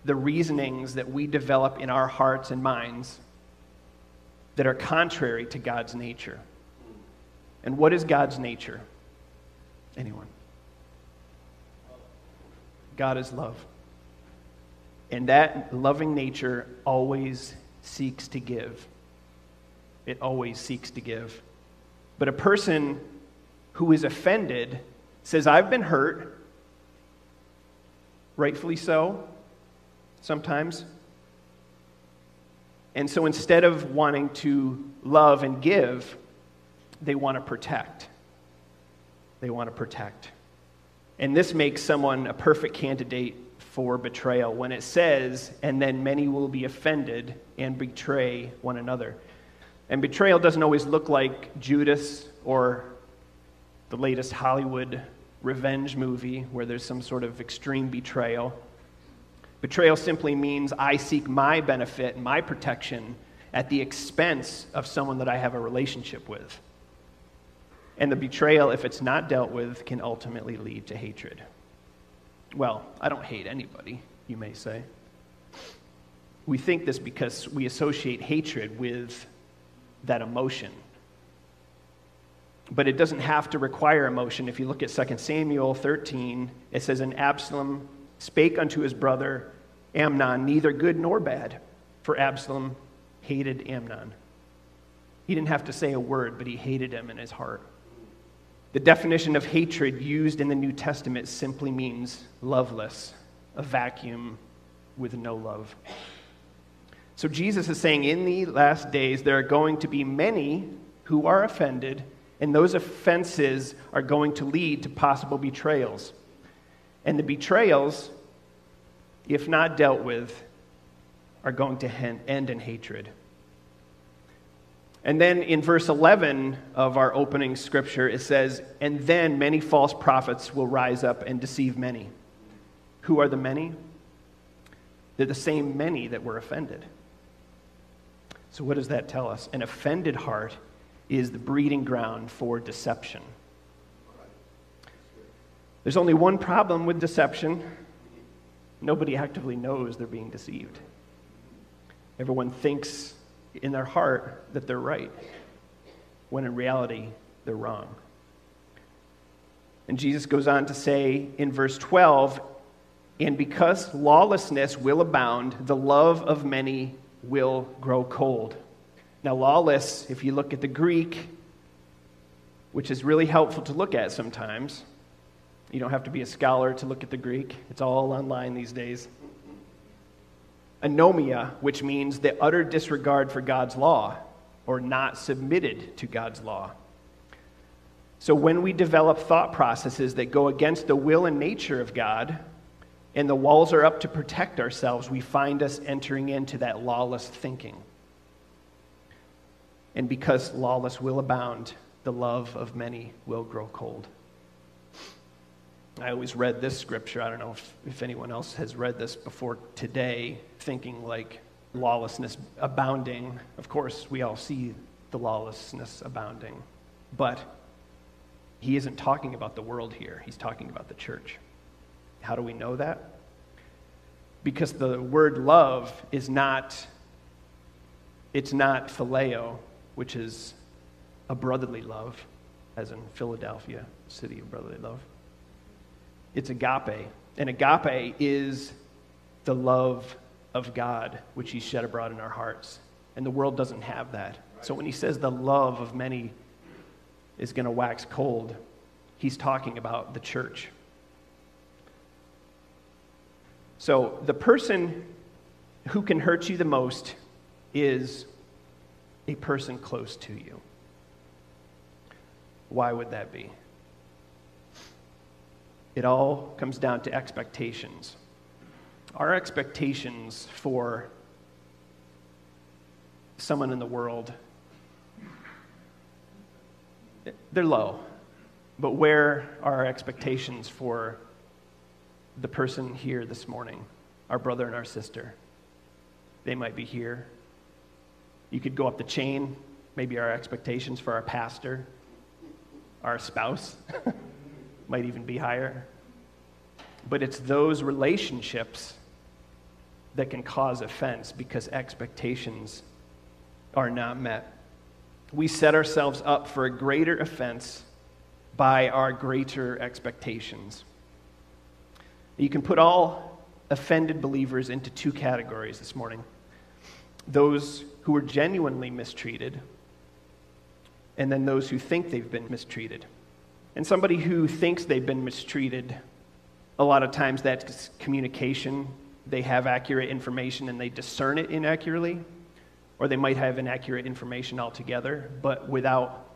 the 0.05 0.15
reasonings 0.15 0.95
that 0.95 1.11
we 1.11 1.27
develop 1.27 1.81
in 1.81 1.91
our 1.91 2.07
hearts 2.07 2.51
and 2.51 2.63
minds 2.63 3.19
that 4.57 4.67
are 4.67 4.75
contrary 4.75 5.47
to 5.47 5.59
God's 5.59 5.95
nature. 5.95 6.41
And 7.65 7.77
what 7.77 7.93
is 7.93 8.05
God's 8.05 8.39
nature? 8.39 8.81
Anyone? 9.97 10.27
God 12.97 13.19
is 13.19 13.33
love. 13.33 13.57
And 15.11 15.29
that 15.29 15.73
loving 15.73 16.15
nature 16.15 16.67
always 16.85 17.55
seeks 17.83 18.29
to 18.29 18.41
give. 18.41 18.87
It 20.07 20.21
always 20.21 20.59
seeks 20.59 20.91
to 20.93 21.01
give. 21.01 21.41
But 22.19 22.29
a 22.29 22.33
person 22.33 23.01
who 23.75 23.93
is 23.93 24.05
offended 24.05 24.81
says, 25.23 25.47
I've 25.47 25.71
been 25.71 25.83
hurt, 25.83 26.39
rightfully 28.37 28.77
so, 28.77 29.29
sometimes. 30.21 30.85
And 32.95 33.09
so 33.09 33.27
instead 33.27 33.65
of 33.65 33.93
wanting 33.93 34.31
to 34.31 34.91
love 35.05 35.43
and 35.43 35.63
give, 35.63 36.17
they 37.01 37.15
want 37.15 37.37
to 37.37 37.41
protect. 37.41 38.09
They 39.41 39.51
want 39.51 39.69
to 39.69 39.75
protect. 39.75 40.31
And 41.19 41.37
this 41.37 41.55
makes 41.55 41.83
someone 41.83 42.27
a 42.27 42.35
perfect 42.35 42.75
candidate 42.75 43.37
for 43.73 43.99
betrayal 43.99 44.53
when 44.53 44.73
it 44.73 44.83
says, 44.83 45.53
and 45.63 45.81
then 45.81 46.03
many 46.03 46.29
will 46.29 46.49
be 46.49 46.65
offended 46.65 47.35
and 47.59 47.79
betray 47.79 48.51
one 48.63 48.77
another. 48.77 49.15
And 49.91 50.03
betrayal 50.03 50.39
doesn't 50.39 50.63
always 50.63 50.87
look 50.87 51.09
like 51.09 51.59
Judas 51.61 52.27
or 52.45 52.85
the 53.91 53.97
latest 53.97 54.33
Hollywood 54.33 55.03
revenge 55.43 55.97
movie 55.97 56.43
where 56.53 56.67
there's 56.67 56.85
some 56.85 57.01
sort 57.01 57.25
of 57.25 57.41
extreme 57.41 57.89
betrayal. 57.89 58.53
Betrayal 59.61 59.97
simply 59.97 60.35
means 60.35 60.73
I 60.73 60.97
seek 60.97 61.29
my 61.29 61.61
benefit 61.61 62.15
and 62.15 62.25
my 62.25 62.41
protection 62.41 63.17
at 63.53 63.69
the 63.71 63.81
expense 63.81 64.67
of 64.75 64.87
someone 64.87 65.19
that 65.19 65.29
I 65.29 65.37
have 65.37 65.55
a 65.55 65.61
relationship 65.61 66.29
with. 66.29 66.59
And 67.99 68.13
the 68.13 68.17
betrayal, 68.17 68.71
if 68.71 68.85
it's 68.85 69.03
not 69.03 69.29
dealt 69.29 69.51
with, 69.51 69.85
can 69.85 70.01
ultimately 70.01 70.57
lead 70.57 70.87
to 70.89 70.97
hatred. 70.97 71.43
Well, 72.55 72.85
I 73.01 73.09
don't 73.09 73.25
hate 73.25 73.47
anybody, 73.47 74.03
you 74.27 74.37
may 74.37 74.53
say. 74.53 74.83
We 76.47 76.59
think 76.59 76.87
this 76.87 76.99
because 76.99 77.49
we 77.49 77.67
associate 77.67 78.23
hatred 78.23 78.79
with 78.79 79.27
that 80.05 80.23
emotion. 80.23 80.73
But 82.71 82.89
it 82.89 82.97
doesn't 82.97 83.21
have 83.21 83.51
to 83.51 83.59
require 83.59 84.07
emotion. 84.07 84.49
If 84.49 84.59
you 84.61 84.67
look 84.67 84.83
at 84.83 84.89
2 84.89 85.19
Samuel 85.19 85.75
13, 85.75 86.51
it 86.73 86.83
says, 86.83 87.01
And 87.01 87.19
Absalom 87.19 87.89
spake 88.19 88.59
unto 88.59 88.81
his 88.81 88.95
brother 88.95 89.53
Amnon, 89.95 90.45
neither 90.45 90.73
good 90.73 90.99
nor 90.99 91.19
bad, 91.19 91.61
for 92.03 92.19
Absalom 92.19 92.77
hated 93.23 93.69
Amnon. 93.69 94.15
He 95.27 95.35
didn't 95.35 95.49
have 95.49 95.65
to 95.65 95.73
say 95.73 95.93
a 95.93 96.01
word, 96.01 96.39
but 96.39 96.47
he 96.47 96.57
hated 96.57 96.93
him 96.93 97.11
in 97.11 97.19
his 97.19 97.31
heart. 97.31 97.63
The 98.73 98.81
definition 98.81 99.35
of 99.35 99.47
hatred 99.47 100.03
used 100.03 100.41
in 100.41 100.49
the 100.49 100.55
New 100.55 100.73
Testament 100.73 101.27
simply 101.29 101.71
means 101.71 102.25
loveless, 102.43 103.15
a 103.57 103.63
vacuum 103.63 104.39
with 104.97 105.15
no 105.15 105.37
love. 105.37 105.75
So 107.17 107.29
Jesus 107.29 107.69
is 107.69 107.81
saying 107.81 108.05
in 108.05 108.25
the 108.25 108.47
last 108.47 108.91
days 108.91 109.23
there 109.23 109.39
are 109.39 109.43
going 109.43 109.79
to 109.79 109.89
be 109.89 110.05
many 110.05 110.69
who 111.05 111.27
are 111.27 111.45
offended, 111.45 112.05
and 112.41 112.55
those 112.55 112.75
offenses 112.75 113.75
are 113.93 114.03
going 114.03 114.35
to 114.35 114.45
lead 114.45 114.83
to 114.83 114.91
possible 114.91 115.39
betrayals. 115.39 116.13
And 117.05 117.19
the 117.19 117.23
betrayals, 117.23 118.11
if 119.27 119.49
not 119.49 119.79
dealt 119.79 120.03
with, 120.03 120.45
are 121.43 121.53
going 121.53 121.79
to 121.79 121.89
end 121.89 122.51
in 122.51 122.61
hatred. 122.61 123.09
And 125.09 125.19
then 125.19 125.43
in 125.43 125.63
verse 125.63 125.89
11 125.89 126.59
of 126.75 126.99
our 126.99 127.15
opening 127.15 127.57
scripture, 127.57 128.07
it 128.07 128.21
says, 128.21 128.61
And 128.79 129.01
then 129.07 129.39
many 129.39 129.59
false 129.59 129.95
prophets 129.95 130.55
will 130.55 130.67
rise 130.67 131.03
up 131.03 131.23
and 131.23 131.41
deceive 131.41 131.79
many. 131.79 132.11
Who 133.01 133.19
are 133.21 133.27
the 133.27 133.39
many? 133.39 133.73
They're 135.17 135.25
the 135.25 135.35
same 135.35 135.79
many 135.79 136.09
that 136.09 136.23
were 136.23 136.37
offended. 136.37 136.85
So, 138.51 138.65
what 138.65 138.75
does 138.75 138.89
that 138.89 139.09
tell 139.09 139.29
us? 139.29 139.49
An 139.55 139.63
offended 139.63 140.15
heart 140.15 140.55
is 141.09 141.31
the 141.31 141.39
breeding 141.39 141.85
ground 141.85 142.31
for 142.31 142.61
deception. 142.61 143.23
There's 145.85 145.97
only 145.97 146.13
one 146.13 146.37
problem 146.37 146.85
with 146.85 147.01
deception 147.01 147.65
nobody 148.83 149.17
actively 149.17 149.57
knows 149.57 149.97
they're 149.97 150.07
being 150.07 150.29
deceived. 150.29 150.79
Everyone 152.19 152.51
thinks 152.51 153.15
in 153.55 153.73
their 153.73 153.85
heart 153.85 154.45
that 154.53 154.67
they're 154.67 154.81
right, 154.81 155.11
when 156.31 156.45
in 156.45 156.55
reality, 156.55 157.09
they're 157.45 157.57
wrong. 157.57 157.95
And 159.89 159.99
Jesus 159.99 160.27
goes 160.27 160.47
on 160.47 160.67
to 160.67 160.75
say 160.75 161.29
in 161.39 161.51
verse 161.51 161.79
12, 161.79 162.41
and 163.21 163.37
because 163.37 163.93
lawlessness 163.95 164.77
will 164.77 165.01
abound, 165.01 165.57
the 165.61 165.75
love 165.75 166.23
of 166.23 166.45
many 166.45 166.95
will 167.23 167.63
grow 167.81 168.05
cold. 168.05 168.55
Now, 169.25 169.35
lawless, 169.35 170.09
if 170.11 170.23
you 170.23 170.33
look 170.33 170.53
at 170.53 170.61
the 170.61 170.69
Greek, 170.69 171.29
which 172.73 172.91
is 172.91 173.03
really 173.03 173.27
helpful 173.27 173.63
to 173.65 173.73
look 173.73 173.95
at 173.95 174.13
sometimes, 174.13 174.85
you 175.73 175.81
don't 175.81 175.91
have 175.91 176.05
to 176.05 176.11
be 176.11 176.21
a 176.21 176.27
scholar 176.27 176.75
to 176.75 176.87
look 176.87 177.03
at 177.03 177.11
the 177.11 177.17
Greek, 177.17 177.57
it's 177.71 177.81
all 177.81 178.13
online 178.13 178.55
these 178.55 178.73
days 178.73 179.09
anomia, 180.83 181.51
which 181.61 181.83
means 181.83 182.21
the 182.21 182.41
utter 182.43 182.65
disregard 182.65 183.33
for 183.33 183.41
God's 183.41 183.77
law 183.77 184.17
or 184.67 184.81
not 184.81 185.19
submitted 185.19 185.97
to 185.99 186.07
God's 186.07 186.41
law. 186.43 186.71
So 188.21 188.35
when 188.35 188.63
we 188.63 188.73
develop 188.73 189.19
thought 189.19 189.53
processes 189.53 190.17
that 190.17 190.31
go 190.31 190.49
against 190.49 190.87
the 190.87 190.97
will 190.97 191.27
and 191.27 191.39
nature 191.39 191.81
of 191.81 191.95
God, 191.95 192.39
and 193.15 193.29
the 193.29 193.35
walls 193.35 193.73
are 193.73 193.85
up 193.85 194.01
to 194.01 194.09
protect 194.09 194.61
ourselves, 194.61 195.09
we 195.09 195.21
find 195.21 195.63
us 195.63 195.81
entering 195.85 196.29
into 196.29 196.59
that 196.59 196.83
lawless 196.83 197.27
thinking. 197.27 197.77
And 199.95 200.09
because 200.09 200.53
lawless 200.55 201.01
will 201.01 201.19
abound, 201.19 201.73
the 202.05 202.13
love 202.13 202.55
of 202.57 202.77
many 202.77 203.13
will 203.27 203.43
grow 203.43 203.67
cold. 203.73 204.07
I 206.01 206.11
always 206.11 206.37
read 206.37 206.61
this 206.61 206.79
scripture. 206.79 207.21
I 207.21 207.31
don't 207.31 207.41
know 207.41 207.53
if, 207.53 207.75
if 207.87 208.03
anyone 208.03 208.31
else 208.31 208.55
has 208.55 208.77
read 208.77 208.99
this 208.99 209.17
before 209.17 209.59
today, 209.75 210.39
thinking 210.59 211.05
like 211.05 211.41
lawlessness 211.75 212.37
abounding. 212.59 213.39
Of 213.59 213.69
course, 213.69 214.11
we 214.11 214.23
all 214.23 214.37
see 214.37 214.75
the 215.11 215.19
lawlessness 215.19 216.03
abounding. 216.05 216.63
But 217.17 217.39
he 218.61 218.77
isn't 218.77 218.97
talking 218.97 219.35
about 219.35 219.55
the 219.55 219.63
world 219.63 219.95
here, 219.95 220.23
he's 220.25 220.37
talking 220.37 220.69
about 220.69 220.89
the 220.89 220.95
church. 220.95 221.39
How 222.21 222.35
do 222.35 222.43
we 222.43 222.53
know 222.53 222.77
that? 222.77 223.15
Because 224.45 224.73
the 224.73 225.01
word 225.01 225.39
love 225.39 225.93
is 226.13 226.29
not 226.29 226.87
it's 228.35 228.53
not 228.53 228.89
phileo, 228.89 229.59
which 229.95 230.15
is 230.15 230.55
a 231.31 231.35
brotherly 231.35 231.83
love, 231.83 232.23
as 232.77 232.91
in 232.91 233.01
Philadelphia, 233.15 233.87
city 234.09 234.41
of 234.41 234.51
brotherly 234.51 234.79
love. 234.79 235.01
It's 236.35 236.51
agape. 236.51 237.09
And 237.39 237.49
agape 237.49 238.15
is 238.21 238.73
the 239.45 239.55
love 239.55 240.17
of 240.55 240.75
God, 240.75 241.19
which 241.35 241.51
He 241.51 241.61
shed 241.61 241.85
abroad 241.85 242.13
in 242.13 242.21
our 242.21 242.29
hearts. 242.29 242.79
And 243.17 243.25
the 243.25 243.31
world 243.31 243.57
doesn't 243.57 243.83
have 243.83 244.13
that. 244.13 244.39
So 244.63 244.75
when 244.75 244.87
He 244.87 244.93
says 244.93 245.19
the 245.19 245.31
love 245.31 245.81
of 245.81 245.95
many 245.95 246.33
is 247.39 247.53
going 247.53 247.65
to 247.65 247.71
wax 247.71 248.05
cold, 248.05 248.55
He's 249.19 249.37
talking 249.37 249.79
about 249.79 250.15
the 250.15 250.21
church. 250.21 250.69
So 253.79 254.19
the 254.27 254.35
person 254.35 255.05
who 255.89 256.03
can 256.03 256.21
hurt 256.21 256.49
you 256.49 256.57
the 256.57 256.65
most 256.65 257.15
is 257.73 258.27
a 259.27 259.35
person 259.37 259.79
close 259.79 260.17
to 260.17 260.33
you. 260.33 260.61
Why 262.69 262.93
would 262.93 263.11
that 263.13 263.33
be? 263.33 263.51
It 265.95 266.05
all 266.05 266.55
comes 266.59 266.79
down 266.79 267.01
to 267.03 267.13
expectations. 267.13 268.17
Our 269.19 269.35
expectations 269.35 270.47
for 270.53 271.09
someone 273.37 273.73
in 273.73 273.81
the 273.81 273.87
world, 273.87 274.33
they're 277.53 277.65
low. 277.65 277.99
But 278.79 278.93
where 278.93 279.49
are 279.61 279.75
our 279.75 279.87
expectations 279.87 280.69
for 280.69 281.19
the 282.41 282.47
person 282.47 282.95
here 282.95 283.25
this 283.25 283.49
morning, 283.49 283.85
our 284.31 284.39
brother 284.39 284.67
and 284.67 284.75
our 284.77 284.85
sister? 284.85 285.35
They 286.45 286.55
might 286.55 286.77
be 286.77 286.85
here. 286.85 287.27
You 288.51 288.61
could 288.61 288.77
go 288.77 288.87
up 288.87 288.99
the 288.99 289.05
chain, 289.05 289.57
maybe 289.97 290.17
our 290.21 290.31
expectations 290.31 291.01
for 291.01 291.13
our 291.13 291.23
pastor, 291.23 291.89
our 293.03 293.19
spouse 293.19 293.75
might 294.89 295.07
even 295.07 295.25
be 295.25 295.39
higher. 295.39 295.89
But 297.11 297.25
it's 297.25 297.41
those 297.41 297.83
relationships 297.83 298.95
that 300.19 300.31
can 300.31 300.43
cause 300.43 300.81
offense 300.81 301.31
because 301.31 301.69
expectations 301.69 302.83
are 303.75 303.89
not 303.89 304.19
met. 304.19 304.53
We 305.33 305.47
set 305.47 305.77
ourselves 305.77 306.25
up 306.25 306.49
for 306.49 306.65
a 306.65 306.71
greater 306.71 307.17
offense 307.19 307.85
by 308.57 308.89
our 308.89 309.13
greater 309.13 309.81
expectations. 309.81 310.83
You 312.37 312.49
can 312.49 312.63
put 312.63 312.81
all 312.81 313.41
offended 313.71 314.21
believers 314.21 314.71
into 314.71 314.91
two 314.91 315.13
categories 315.13 315.79
this 315.79 315.95
morning 315.95 316.25
those 317.29 317.85
who 318.03 318.17
are 318.17 318.23
genuinely 318.23 318.91
mistreated, 318.91 319.61
and 321.17 321.31
then 321.31 321.45
those 321.45 321.71
who 321.71 321.79
think 321.79 322.11
they've 322.11 322.31
been 322.31 322.49
mistreated. 322.51 323.05
And 323.77 323.87
somebody 323.87 324.17
who 324.17 324.49
thinks 324.49 324.85
they've 324.85 325.05
been 325.07 325.25
mistreated, 325.25 325.95
a 326.77 326.85
lot 326.85 327.05
of 327.05 327.13
times 327.13 327.43
that's 327.43 327.91
communication. 328.01 328.89
They 329.29 329.43
have 329.43 329.67
accurate 329.67 330.09
information 330.09 330.69
and 330.69 330.81
they 330.81 330.89
discern 330.89 331.39
it 331.39 331.51
inaccurately, 331.51 332.21
or 332.99 333.09
they 333.09 333.17
might 333.17 333.37
have 333.37 333.59
inaccurate 333.59 334.07
information 334.07 334.59
altogether, 334.59 335.31
but 335.43 335.69
without, 335.69 336.35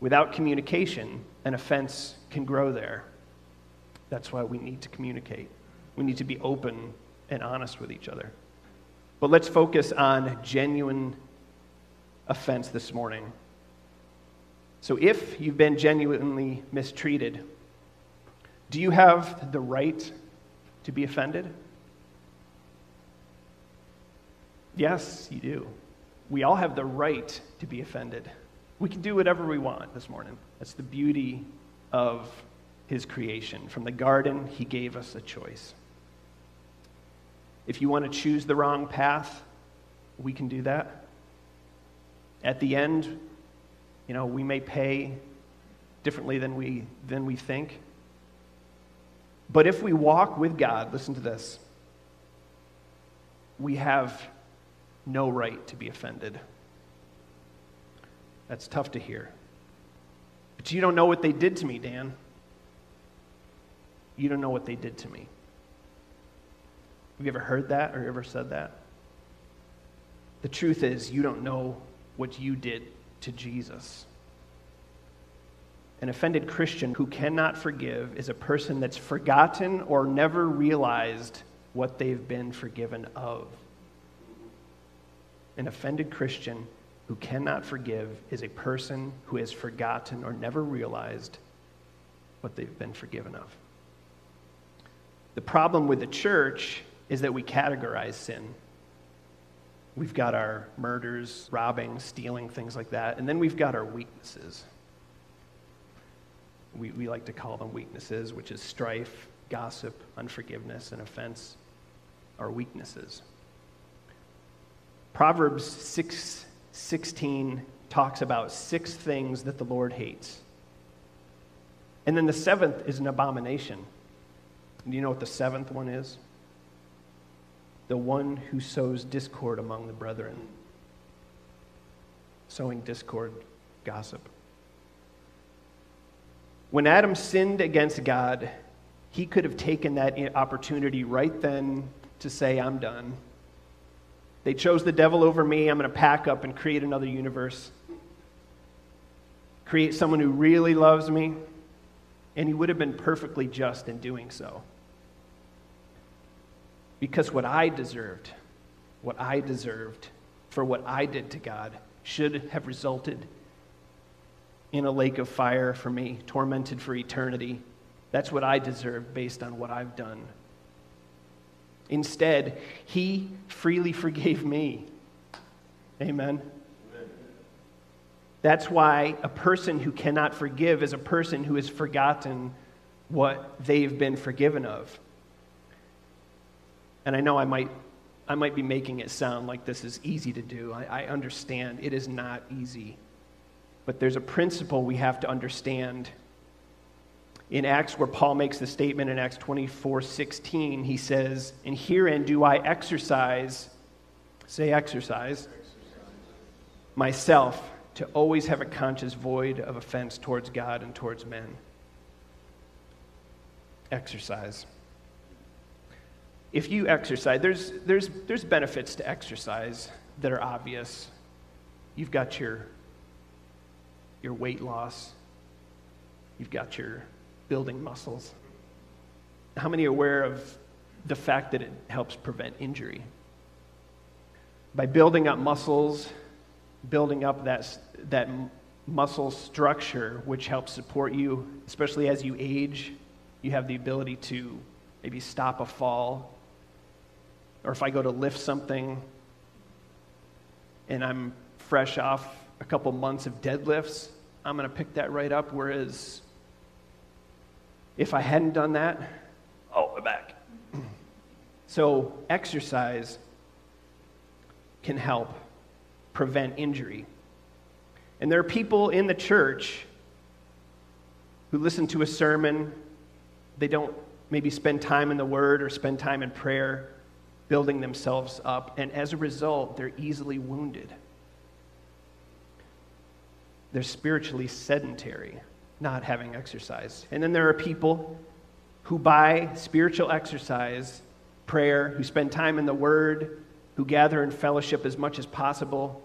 without 0.00 0.32
communication, 0.32 1.24
an 1.44 1.54
offense 1.54 2.16
can 2.30 2.44
grow 2.44 2.72
there. 2.72 3.04
That's 4.10 4.32
why 4.32 4.42
we 4.42 4.58
need 4.58 4.82
to 4.82 4.88
communicate. 4.90 5.48
We 5.96 6.04
need 6.04 6.18
to 6.18 6.24
be 6.24 6.38
open 6.40 6.92
and 7.30 7.42
honest 7.42 7.80
with 7.80 7.90
each 7.90 8.08
other. 8.08 8.32
But 9.20 9.30
let's 9.30 9.48
focus 9.48 9.92
on 9.92 10.38
genuine 10.42 11.16
offense 12.28 12.68
this 12.68 12.92
morning. 12.92 13.32
So, 14.80 14.96
if 15.00 15.40
you've 15.40 15.56
been 15.56 15.76
genuinely 15.76 16.62
mistreated, 16.70 17.44
do 18.70 18.80
you 18.80 18.90
have 18.90 19.50
the 19.50 19.58
right 19.58 20.12
to 20.84 20.92
be 20.92 21.02
offended? 21.02 21.52
Yes, 24.78 25.26
you 25.32 25.40
do. 25.40 25.66
We 26.30 26.44
all 26.44 26.54
have 26.54 26.76
the 26.76 26.84
right 26.84 27.40
to 27.58 27.66
be 27.66 27.80
offended. 27.80 28.30
We 28.78 28.88
can 28.88 29.02
do 29.02 29.16
whatever 29.16 29.44
we 29.44 29.58
want 29.58 29.92
this 29.92 30.08
morning. 30.08 30.38
That's 30.60 30.74
the 30.74 30.84
beauty 30.84 31.44
of 31.92 32.30
his 32.86 33.04
creation. 33.04 33.66
From 33.68 33.82
the 33.82 33.90
garden, 33.90 34.46
he 34.46 34.64
gave 34.64 34.96
us 34.96 35.16
a 35.16 35.20
choice. 35.20 35.74
If 37.66 37.82
you 37.82 37.88
want 37.88 38.04
to 38.04 38.10
choose 38.10 38.46
the 38.46 38.54
wrong 38.54 38.86
path, 38.86 39.42
we 40.16 40.32
can 40.32 40.46
do 40.46 40.62
that. 40.62 41.06
At 42.44 42.60
the 42.60 42.76
end, 42.76 43.18
you 44.06 44.14
know, 44.14 44.26
we 44.26 44.44
may 44.44 44.60
pay 44.60 45.12
differently 46.04 46.38
than 46.38 46.54
we, 46.54 46.84
than 47.08 47.26
we 47.26 47.34
think. 47.34 47.80
But 49.50 49.66
if 49.66 49.82
we 49.82 49.92
walk 49.92 50.38
with 50.38 50.56
God, 50.56 50.92
listen 50.92 51.14
to 51.14 51.20
this, 51.20 51.58
we 53.58 53.74
have 53.74 54.22
no 55.08 55.28
right 55.28 55.66
to 55.68 55.76
be 55.76 55.88
offended. 55.88 56.38
That's 58.48 58.68
tough 58.68 58.92
to 58.92 58.98
hear. 58.98 59.32
But 60.56 60.70
you 60.72 60.80
don't 60.80 60.94
know 60.94 61.06
what 61.06 61.22
they 61.22 61.32
did 61.32 61.56
to 61.58 61.66
me, 61.66 61.78
Dan. 61.78 62.14
You 64.16 64.28
don't 64.28 64.40
know 64.40 64.50
what 64.50 64.66
they 64.66 64.74
did 64.74 64.98
to 64.98 65.08
me. 65.08 65.26
Have 67.16 67.26
you 67.26 67.32
ever 67.32 67.40
heard 67.40 67.70
that 67.70 67.96
or 67.96 68.06
ever 68.06 68.22
said 68.22 68.50
that? 68.50 68.72
The 70.42 70.48
truth 70.48 70.82
is, 70.82 71.10
you 71.10 71.22
don't 71.22 71.42
know 71.42 71.76
what 72.16 72.38
you 72.38 72.54
did 72.54 72.82
to 73.22 73.32
Jesus. 73.32 74.04
An 76.00 76.08
offended 76.08 76.46
Christian 76.46 76.94
who 76.94 77.06
cannot 77.06 77.58
forgive 77.58 78.16
is 78.16 78.28
a 78.28 78.34
person 78.34 78.78
that's 78.78 78.96
forgotten 78.96 79.82
or 79.82 80.06
never 80.06 80.46
realized 80.46 81.42
what 81.72 81.98
they've 81.98 82.28
been 82.28 82.52
forgiven 82.52 83.06
of. 83.16 83.48
An 85.58 85.68
offended 85.68 86.10
Christian 86.10 86.66
who 87.08 87.16
cannot 87.16 87.64
forgive 87.64 88.16
is 88.30 88.42
a 88.42 88.48
person 88.48 89.12
who 89.26 89.36
has 89.36 89.52
forgotten 89.52 90.24
or 90.24 90.32
never 90.32 90.62
realized 90.62 91.38
what 92.40 92.54
they've 92.54 92.78
been 92.78 92.92
forgiven 92.92 93.34
of. 93.34 93.54
The 95.34 95.40
problem 95.40 95.88
with 95.88 96.00
the 96.00 96.06
church 96.06 96.82
is 97.08 97.22
that 97.22 97.34
we 97.34 97.42
categorize 97.42 98.14
sin. 98.14 98.54
We've 99.96 100.14
got 100.14 100.34
our 100.34 100.68
murders, 100.76 101.48
robbing, 101.50 101.98
stealing, 101.98 102.48
things 102.48 102.76
like 102.76 102.90
that, 102.90 103.18
and 103.18 103.28
then 103.28 103.38
we've 103.40 103.56
got 103.56 103.74
our 103.74 103.84
weaknesses. 103.84 104.64
We, 106.76 106.92
we 106.92 107.08
like 107.08 107.24
to 107.24 107.32
call 107.32 107.56
them 107.56 107.72
weaknesses, 107.72 108.32
which 108.32 108.52
is 108.52 108.62
strife, 108.62 109.26
gossip, 109.50 110.00
unforgiveness, 110.16 110.92
and 110.92 111.02
offense, 111.02 111.56
are 112.38 112.50
weaknesses. 112.50 113.22
Proverbs 115.18 115.64
6, 115.64 116.46
16 116.72 117.62
talks 117.90 118.22
about 118.22 118.50
six 118.50 118.94
things 118.94 119.42
that 119.42 119.58
the 119.58 119.64
Lord 119.64 119.92
hates. 119.92 120.38
And 122.06 122.16
then 122.16 122.24
the 122.24 122.32
seventh 122.32 122.88
is 122.88 123.00
an 123.00 123.06
abomination. 123.06 123.84
Do 124.88 124.96
you 124.96 125.02
know 125.02 125.10
what 125.10 125.20
the 125.20 125.26
seventh 125.26 125.70
one 125.70 125.88
is? 125.88 126.16
the 127.88 127.96
one 127.96 128.36
who 128.36 128.60
sows 128.60 129.02
discord 129.02 129.58
among 129.58 129.86
the 129.86 129.92
brethren. 129.92 130.36
Sowing 132.48 132.80
discord, 132.82 133.32
gossip. 133.84 134.20
When 136.70 136.86
Adam 136.86 137.14
sinned 137.14 137.62
against 137.62 138.04
God, 138.04 138.48
he 139.10 139.24
could 139.24 139.44
have 139.44 139.56
taken 139.56 139.94
that 139.94 140.18
opportunity 140.36 141.02
right 141.02 141.40
then 141.40 141.88
to 142.20 142.28
say, 142.28 142.60
I'm 142.60 142.78
done. 142.78 143.14
They 144.44 144.54
chose 144.54 144.84
the 144.84 144.92
devil 144.92 145.22
over 145.22 145.44
me. 145.44 145.68
I'm 145.68 145.78
going 145.78 145.90
to 145.90 145.94
pack 145.94 146.26
up 146.26 146.44
and 146.44 146.56
create 146.56 146.82
another 146.82 147.06
universe. 147.06 147.70
Create 149.64 149.94
someone 149.94 150.20
who 150.20 150.30
really 150.30 150.74
loves 150.74 151.10
me. 151.10 151.34
And 152.36 152.48
he 152.48 152.54
would 152.54 152.68
have 152.68 152.78
been 152.78 152.94
perfectly 152.94 153.46
just 153.46 153.88
in 153.88 153.98
doing 153.98 154.30
so. 154.30 154.62
Because 157.00 157.32
what 157.32 157.44
I 157.44 157.68
deserved, 157.68 158.30
what 159.02 159.20
I 159.20 159.40
deserved 159.40 160.08
for 160.50 160.64
what 160.64 160.82
I 160.86 161.06
did 161.06 161.30
to 161.32 161.38
God, 161.38 161.76
should 162.02 162.48
have 162.52 162.66
resulted 162.66 163.26
in 164.72 164.84
a 164.84 164.90
lake 164.90 165.18
of 165.18 165.28
fire 165.28 165.74
for 165.74 165.90
me, 165.90 166.18
tormented 166.26 166.80
for 166.80 166.94
eternity. 166.94 167.60
That's 168.10 168.32
what 168.32 168.44
I 168.44 168.58
deserve 168.58 169.14
based 169.14 169.42
on 169.42 169.58
what 169.58 169.70
I've 169.70 169.96
done. 169.96 170.26
Instead, 171.88 172.58
he 172.84 173.28
freely 173.48 173.92
forgave 173.92 174.44
me. 174.44 174.86
Amen. 176.00 176.42
That's 178.42 178.70
why 178.70 179.16
a 179.22 179.28
person 179.28 179.80
who 179.80 179.90
cannot 179.90 180.34
forgive 180.34 180.82
is 180.82 180.92
a 180.92 180.98
person 180.98 181.42
who 181.42 181.56
has 181.56 181.68
forgotten 181.68 182.54
what 183.08 183.64
they've 183.64 183.98
been 183.98 184.16
forgiven 184.16 184.64
of. 184.64 184.98
And 187.04 187.16
I 187.16 187.20
know 187.20 187.38
I 187.38 187.46
might, 187.46 187.70
I 188.28 188.34
might 188.34 188.54
be 188.54 188.62
making 188.62 189.00
it 189.00 189.10
sound 189.10 189.46
like 189.46 189.64
this 189.64 189.82
is 189.82 189.98
easy 190.04 190.32
to 190.34 190.42
do. 190.42 190.72
I, 190.72 190.84
I 190.84 191.06
understand 191.06 191.80
it 191.82 191.92
is 191.92 192.06
not 192.06 192.42
easy. 192.50 192.96
But 193.86 193.98
there's 193.98 194.16
a 194.16 194.20
principle 194.20 194.82
we 194.82 194.96
have 194.96 195.18
to 195.20 195.28
understand. 195.28 196.10
In 197.50 197.64
Acts, 197.64 197.98
where 197.98 198.06
Paul 198.06 198.34
makes 198.34 198.58
the 198.58 198.66
statement 198.66 199.08
in 199.08 199.18
Acts 199.18 199.38
24 199.38 200.02
16, 200.02 200.84
he 200.84 200.96
says, 200.96 201.54
And 201.64 201.76
herein 201.76 202.24
do 202.24 202.44
I 202.44 202.56
exercise, 202.56 203.70
say 204.46 204.72
exercise, 204.72 205.48
myself 206.94 207.70
to 207.94 208.04
always 208.06 208.46
have 208.46 208.60
a 208.60 208.66
conscious 208.66 209.14
void 209.14 209.60
of 209.60 209.76
offense 209.76 210.18
towards 210.18 210.50
God 210.50 210.82
and 210.82 210.94
towards 210.94 211.24
men. 211.24 211.56
Exercise. 213.90 214.66
If 216.52 216.70
you 216.70 216.86
exercise, 216.86 217.40
there's, 217.40 217.72
there's, 217.86 218.08
there's 218.26 218.44
benefits 218.44 218.94
to 218.96 219.08
exercise 219.08 219.90
that 220.20 220.32
are 220.32 220.42
obvious. 220.42 221.08
You've 221.96 222.10
got 222.10 222.38
your, 222.38 222.66
your 224.22 224.34
weight 224.34 224.60
loss, 224.60 225.12
you've 226.38 226.50
got 226.50 226.76
your 226.76 227.04
building 227.48 227.82
muscles. 227.82 228.32
How 229.56 229.68
many 229.68 229.86
are 229.86 229.90
aware 229.90 230.22
of 230.22 230.56
the 231.06 231.16
fact 231.16 231.52
that 231.52 231.62
it 231.62 231.72
helps 231.88 232.14
prevent 232.14 232.56
injury? 232.60 233.02
By 234.74 234.86
building 234.86 235.26
up 235.26 235.38
muscles, 235.38 236.08
building 236.88 237.24
up 237.24 237.44
that, 237.44 237.78
that 238.10 238.28
muscle 238.86 239.30
structure, 239.30 240.22
which 240.24 240.46
helps 240.46 240.72
support 240.72 241.12
you, 241.14 241.46
especially 241.66 242.08
as 242.08 242.24
you 242.24 242.36
age. 242.38 242.92
You 243.42 243.52
have 243.52 243.68
the 243.68 243.74
ability 243.74 244.16
to 244.16 244.58
maybe 245.02 245.20
stop 245.20 245.60
a 245.60 245.66
fall. 245.66 246.32
Or 247.64 247.72
if 247.72 247.82
I 247.82 247.90
go 247.90 248.02
to 248.02 248.10
lift 248.10 248.38
something 248.38 249.00
and 250.88 251.04
I'm 251.04 251.32
fresh 251.58 251.98
off 251.98 252.26
a 252.60 252.64
couple 252.64 252.90
months 252.92 253.26
of 253.26 253.40
deadlifts, 253.40 254.08
I'm 254.44 254.56
going 254.56 254.68
to 254.68 254.74
pick 254.74 254.94
that 254.94 255.12
right 255.12 255.30
up. 255.30 255.52
Whereas 255.52 256.22
if 257.98 258.14
I 258.14 258.22
hadn't 258.22 258.52
done 258.52 258.72
that, 258.72 259.00
oh, 259.74 259.90
we're 259.92 260.00
back. 260.00 260.34
So 261.70 262.14
exercise 262.30 263.18
can 264.82 264.96
help 264.96 265.34
prevent 266.14 266.54
injury. 266.56 267.04
And 268.22 268.32
there 268.32 268.40
are 268.40 268.44
people 268.44 268.88
in 268.88 269.06
the 269.06 269.14
church 269.14 269.84
who 271.50 271.58
listen 271.58 271.86
to 271.88 272.00
a 272.00 272.06
sermon, 272.06 272.72
they 273.58 273.68
don't 273.68 273.94
maybe 274.30 274.48
spend 274.48 274.80
time 274.80 275.10
in 275.10 275.18
the 275.18 275.26
Word 275.26 275.62
or 275.62 275.68
spend 275.68 275.98
time 275.98 276.22
in 276.22 276.30
prayer, 276.30 276.88
building 277.48 277.80
themselves 277.80 278.40
up, 278.46 278.78
and 278.78 278.90
as 278.92 279.12
a 279.12 279.16
result, 279.16 279.76
they're 279.76 279.92
easily 279.98 280.38
wounded. 280.38 280.92
They're 283.72 283.82
spiritually 283.82 284.48
sedentary, 284.48 285.38
not 285.80 286.02
having 286.02 286.34
exercise. 286.34 287.06
And 287.10 287.22
then 287.22 287.32
there 287.32 287.48
are 287.48 287.54
people 287.54 288.18
who, 288.84 288.98
by 288.98 289.50
spiritual 289.54 290.10
exercise, 290.10 291.02
prayer, 291.46 291.90
who 291.90 292.02
spend 292.02 292.32
time 292.32 292.58
in 292.58 292.66
the 292.66 292.74
Word, 292.74 293.42
who 293.76 293.84
gather 293.84 294.22
in 294.22 294.30
fellowship 294.30 294.84
as 294.86 294.96
much 294.96 295.18
as 295.18 295.26
possible, 295.26 296.02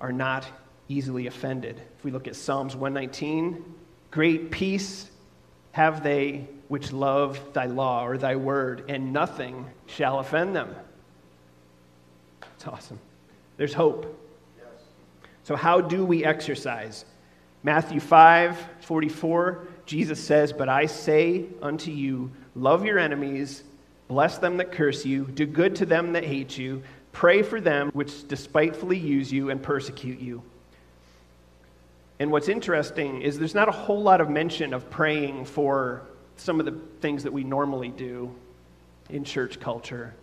are 0.00 0.12
not 0.12 0.46
easily 0.88 1.26
offended. 1.26 1.80
If 1.98 2.04
we 2.04 2.10
look 2.10 2.26
at 2.26 2.36
Psalms 2.36 2.74
119, 2.74 3.62
great 4.10 4.50
peace 4.50 5.10
have 5.72 6.02
they 6.02 6.48
which 6.68 6.92
love 6.92 7.40
thy 7.52 7.66
law 7.66 8.04
or 8.04 8.18
thy 8.18 8.36
word, 8.36 8.84
and 8.88 9.12
nothing 9.12 9.66
shall 9.86 10.18
offend 10.18 10.54
them. 10.54 10.74
It's 12.56 12.66
awesome. 12.66 12.98
There's 13.56 13.74
hope. 13.74 14.18
Yes. 14.58 14.66
So, 15.44 15.56
how 15.56 15.80
do 15.80 16.04
we 16.04 16.24
exercise? 16.24 17.04
Matthew 17.62 18.00
5 18.00 18.56
44, 18.80 19.68
Jesus 19.86 20.22
says, 20.22 20.52
But 20.52 20.68
I 20.68 20.86
say 20.86 21.44
unto 21.60 21.90
you, 21.90 22.30
love 22.54 22.84
your 22.84 22.98
enemies, 22.98 23.62
bless 24.06 24.38
them 24.38 24.56
that 24.58 24.72
curse 24.72 25.04
you, 25.04 25.24
do 25.24 25.46
good 25.46 25.76
to 25.76 25.86
them 25.86 26.12
that 26.12 26.24
hate 26.24 26.56
you, 26.56 26.82
Pray 27.18 27.42
for 27.42 27.60
them 27.60 27.90
which 27.94 28.28
despitefully 28.28 28.96
use 28.96 29.32
you 29.32 29.50
and 29.50 29.60
persecute 29.60 30.20
you. 30.20 30.40
And 32.20 32.30
what's 32.30 32.48
interesting 32.48 33.22
is 33.22 33.38
there's 33.38 33.56
not 33.56 33.68
a 33.68 33.72
whole 33.72 34.00
lot 34.00 34.20
of 34.20 34.30
mention 34.30 34.72
of 34.72 34.88
praying 34.88 35.44
for 35.44 36.02
some 36.36 36.60
of 36.60 36.66
the 36.66 36.78
things 37.00 37.24
that 37.24 37.32
we 37.32 37.42
normally 37.42 37.88
do 37.88 38.32
in 39.10 39.24
church 39.24 39.58
culture. 39.58 40.14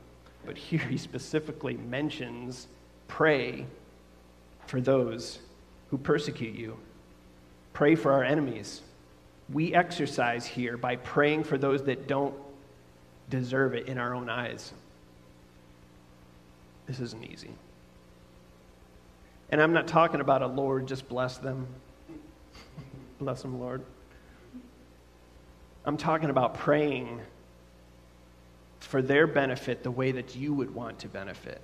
But 0.45 0.57
here 0.57 0.79
he 0.79 0.97
specifically 0.97 1.75
mentions 1.75 2.67
pray 3.09 3.65
for 4.67 4.79
those 4.79 5.39
who 5.89 5.97
persecute 5.97 6.55
you, 6.55 6.77
pray 7.75 7.93
for 7.93 8.13
our 8.13 8.23
enemies. 8.23 8.81
We 9.51 9.75
exercise 9.75 10.47
here 10.47 10.77
by 10.77 10.95
praying 10.95 11.43
for 11.43 11.59
those 11.59 11.83
that 11.83 12.07
don't 12.07 12.33
deserve 13.29 13.75
it 13.75 13.87
in 13.87 13.99
our 13.99 14.15
own 14.15 14.29
eyes. 14.29 14.71
This 16.87 16.99
isn't 16.99 17.23
easy. 17.25 17.51
And 19.51 19.61
I'm 19.61 19.73
not 19.73 19.87
talking 19.87 20.21
about 20.21 20.41
a 20.41 20.47
Lord, 20.47 20.87
just 20.87 21.07
bless 21.09 21.37
them. 21.37 21.67
bless 23.19 23.41
them, 23.41 23.59
Lord. 23.59 23.83
I'm 25.83 25.97
talking 25.97 26.29
about 26.29 26.55
praying 26.55 27.21
for 28.79 29.01
their 29.01 29.27
benefit 29.27 29.83
the 29.83 29.91
way 29.91 30.13
that 30.13 30.35
you 30.35 30.53
would 30.53 30.73
want 30.73 30.99
to 30.99 31.07
benefit. 31.09 31.59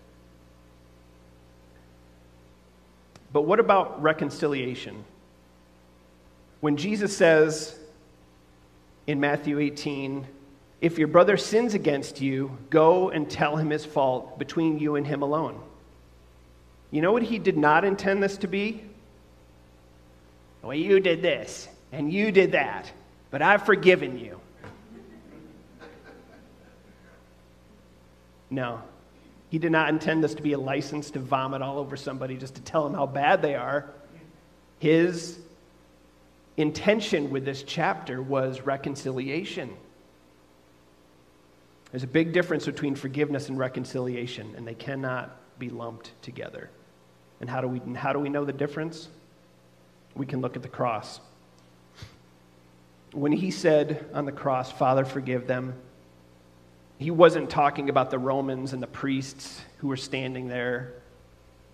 But 3.32 3.44
what 3.44 3.60
about 3.60 4.02
reconciliation? 4.02 5.06
When 6.62 6.78
Jesus 6.78 7.16
says 7.16 7.76
in 9.08 9.20
Matthew 9.20 9.60
18, 9.60 10.26
if 10.80 10.98
your 10.98 11.08
brother 11.08 11.36
sins 11.36 11.74
against 11.74 12.22
you, 12.22 12.58
go 12.70 13.10
and 13.10 13.30
tell 13.30 13.56
him 13.56 13.70
his 13.72 13.84
fault 13.84 14.40
between 14.40 14.80
you 14.80 14.96
and 14.96 15.06
him 15.06 15.24
alone. 15.24 15.60
You 16.92 17.02
know 17.02 17.12
what 17.12 17.24
he 17.24 17.40
did 17.40 17.58
not 17.58 17.84
intend 17.84 18.22
this 18.22 18.38
to 18.38 18.48
be? 18.48 18.84
Well, 20.62 20.76
you 20.76 21.00
did 21.00 21.24
this, 21.24 21.68
and 21.92 22.14
you 22.14 22.32
did 22.32 22.52
that, 22.52 22.92
but 23.32 23.42
I've 23.42 23.66
forgiven 23.66 24.20
you. 24.20 24.40
No. 28.52 28.82
He 29.50 29.58
did 29.58 29.72
not 29.72 29.90
intend 29.90 30.24
this 30.24 30.36
to 30.36 30.44
be 30.44 30.54
a 30.54 30.60
license 30.60 31.10
to 31.12 31.20
vomit 31.20 31.62
all 31.64 31.80
over 31.80 31.98
somebody 31.98 32.38
just 32.38 32.56
to 32.56 32.62
tell 32.62 32.84
them 32.84 32.94
how 32.94 33.08
bad 33.08 33.42
they 33.42 33.56
are. 33.56 33.90
His 34.80 35.40
intention 36.58 37.30
with 37.30 37.46
this 37.46 37.64
chapter 37.64 38.22
was 38.22 38.62
reconciliation. 38.62 39.74
There's 41.92 42.04
a 42.04 42.08
big 42.08 42.34
difference 42.34 42.66
between 42.66 42.96
forgiveness 42.96 43.50
and 43.50 43.58
reconciliation, 43.58 44.54
and 44.56 44.66
they 44.68 44.74
cannot 44.74 45.36
be 45.60 45.70
lumped 45.70 46.12
together. 46.22 46.70
And 47.42 47.50
how 47.50 47.62
do 47.62 47.68
we, 47.68 47.80
how 47.96 48.14
do 48.14 48.20
we 48.20 48.30
know 48.30 48.46
the 48.46 48.54
difference? 48.54 49.10
We 50.16 50.26
can 50.26 50.42
look 50.42 50.56
at 50.56 50.62
the 50.62 50.70
cross. 50.70 51.20
When 53.14 53.32
he 53.32 53.52
said 53.52 54.06
on 54.14 54.26
the 54.26 54.32
cross, 54.32 54.72
Father, 54.72 55.04
forgive 55.04 55.48
them, 55.48 55.74
he 56.98 57.12
wasn't 57.12 57.50
talking 57.50 57.90
about 57.90 58.12
the 58.12 58.20
Romans 58.20 58.74
and 58.74 58.82
the 58.82 58.88
priests 58.88 59.62
who 59.80 59.88
were 59.88 59.98
standing 59.98 60.48
there 60.48 60.94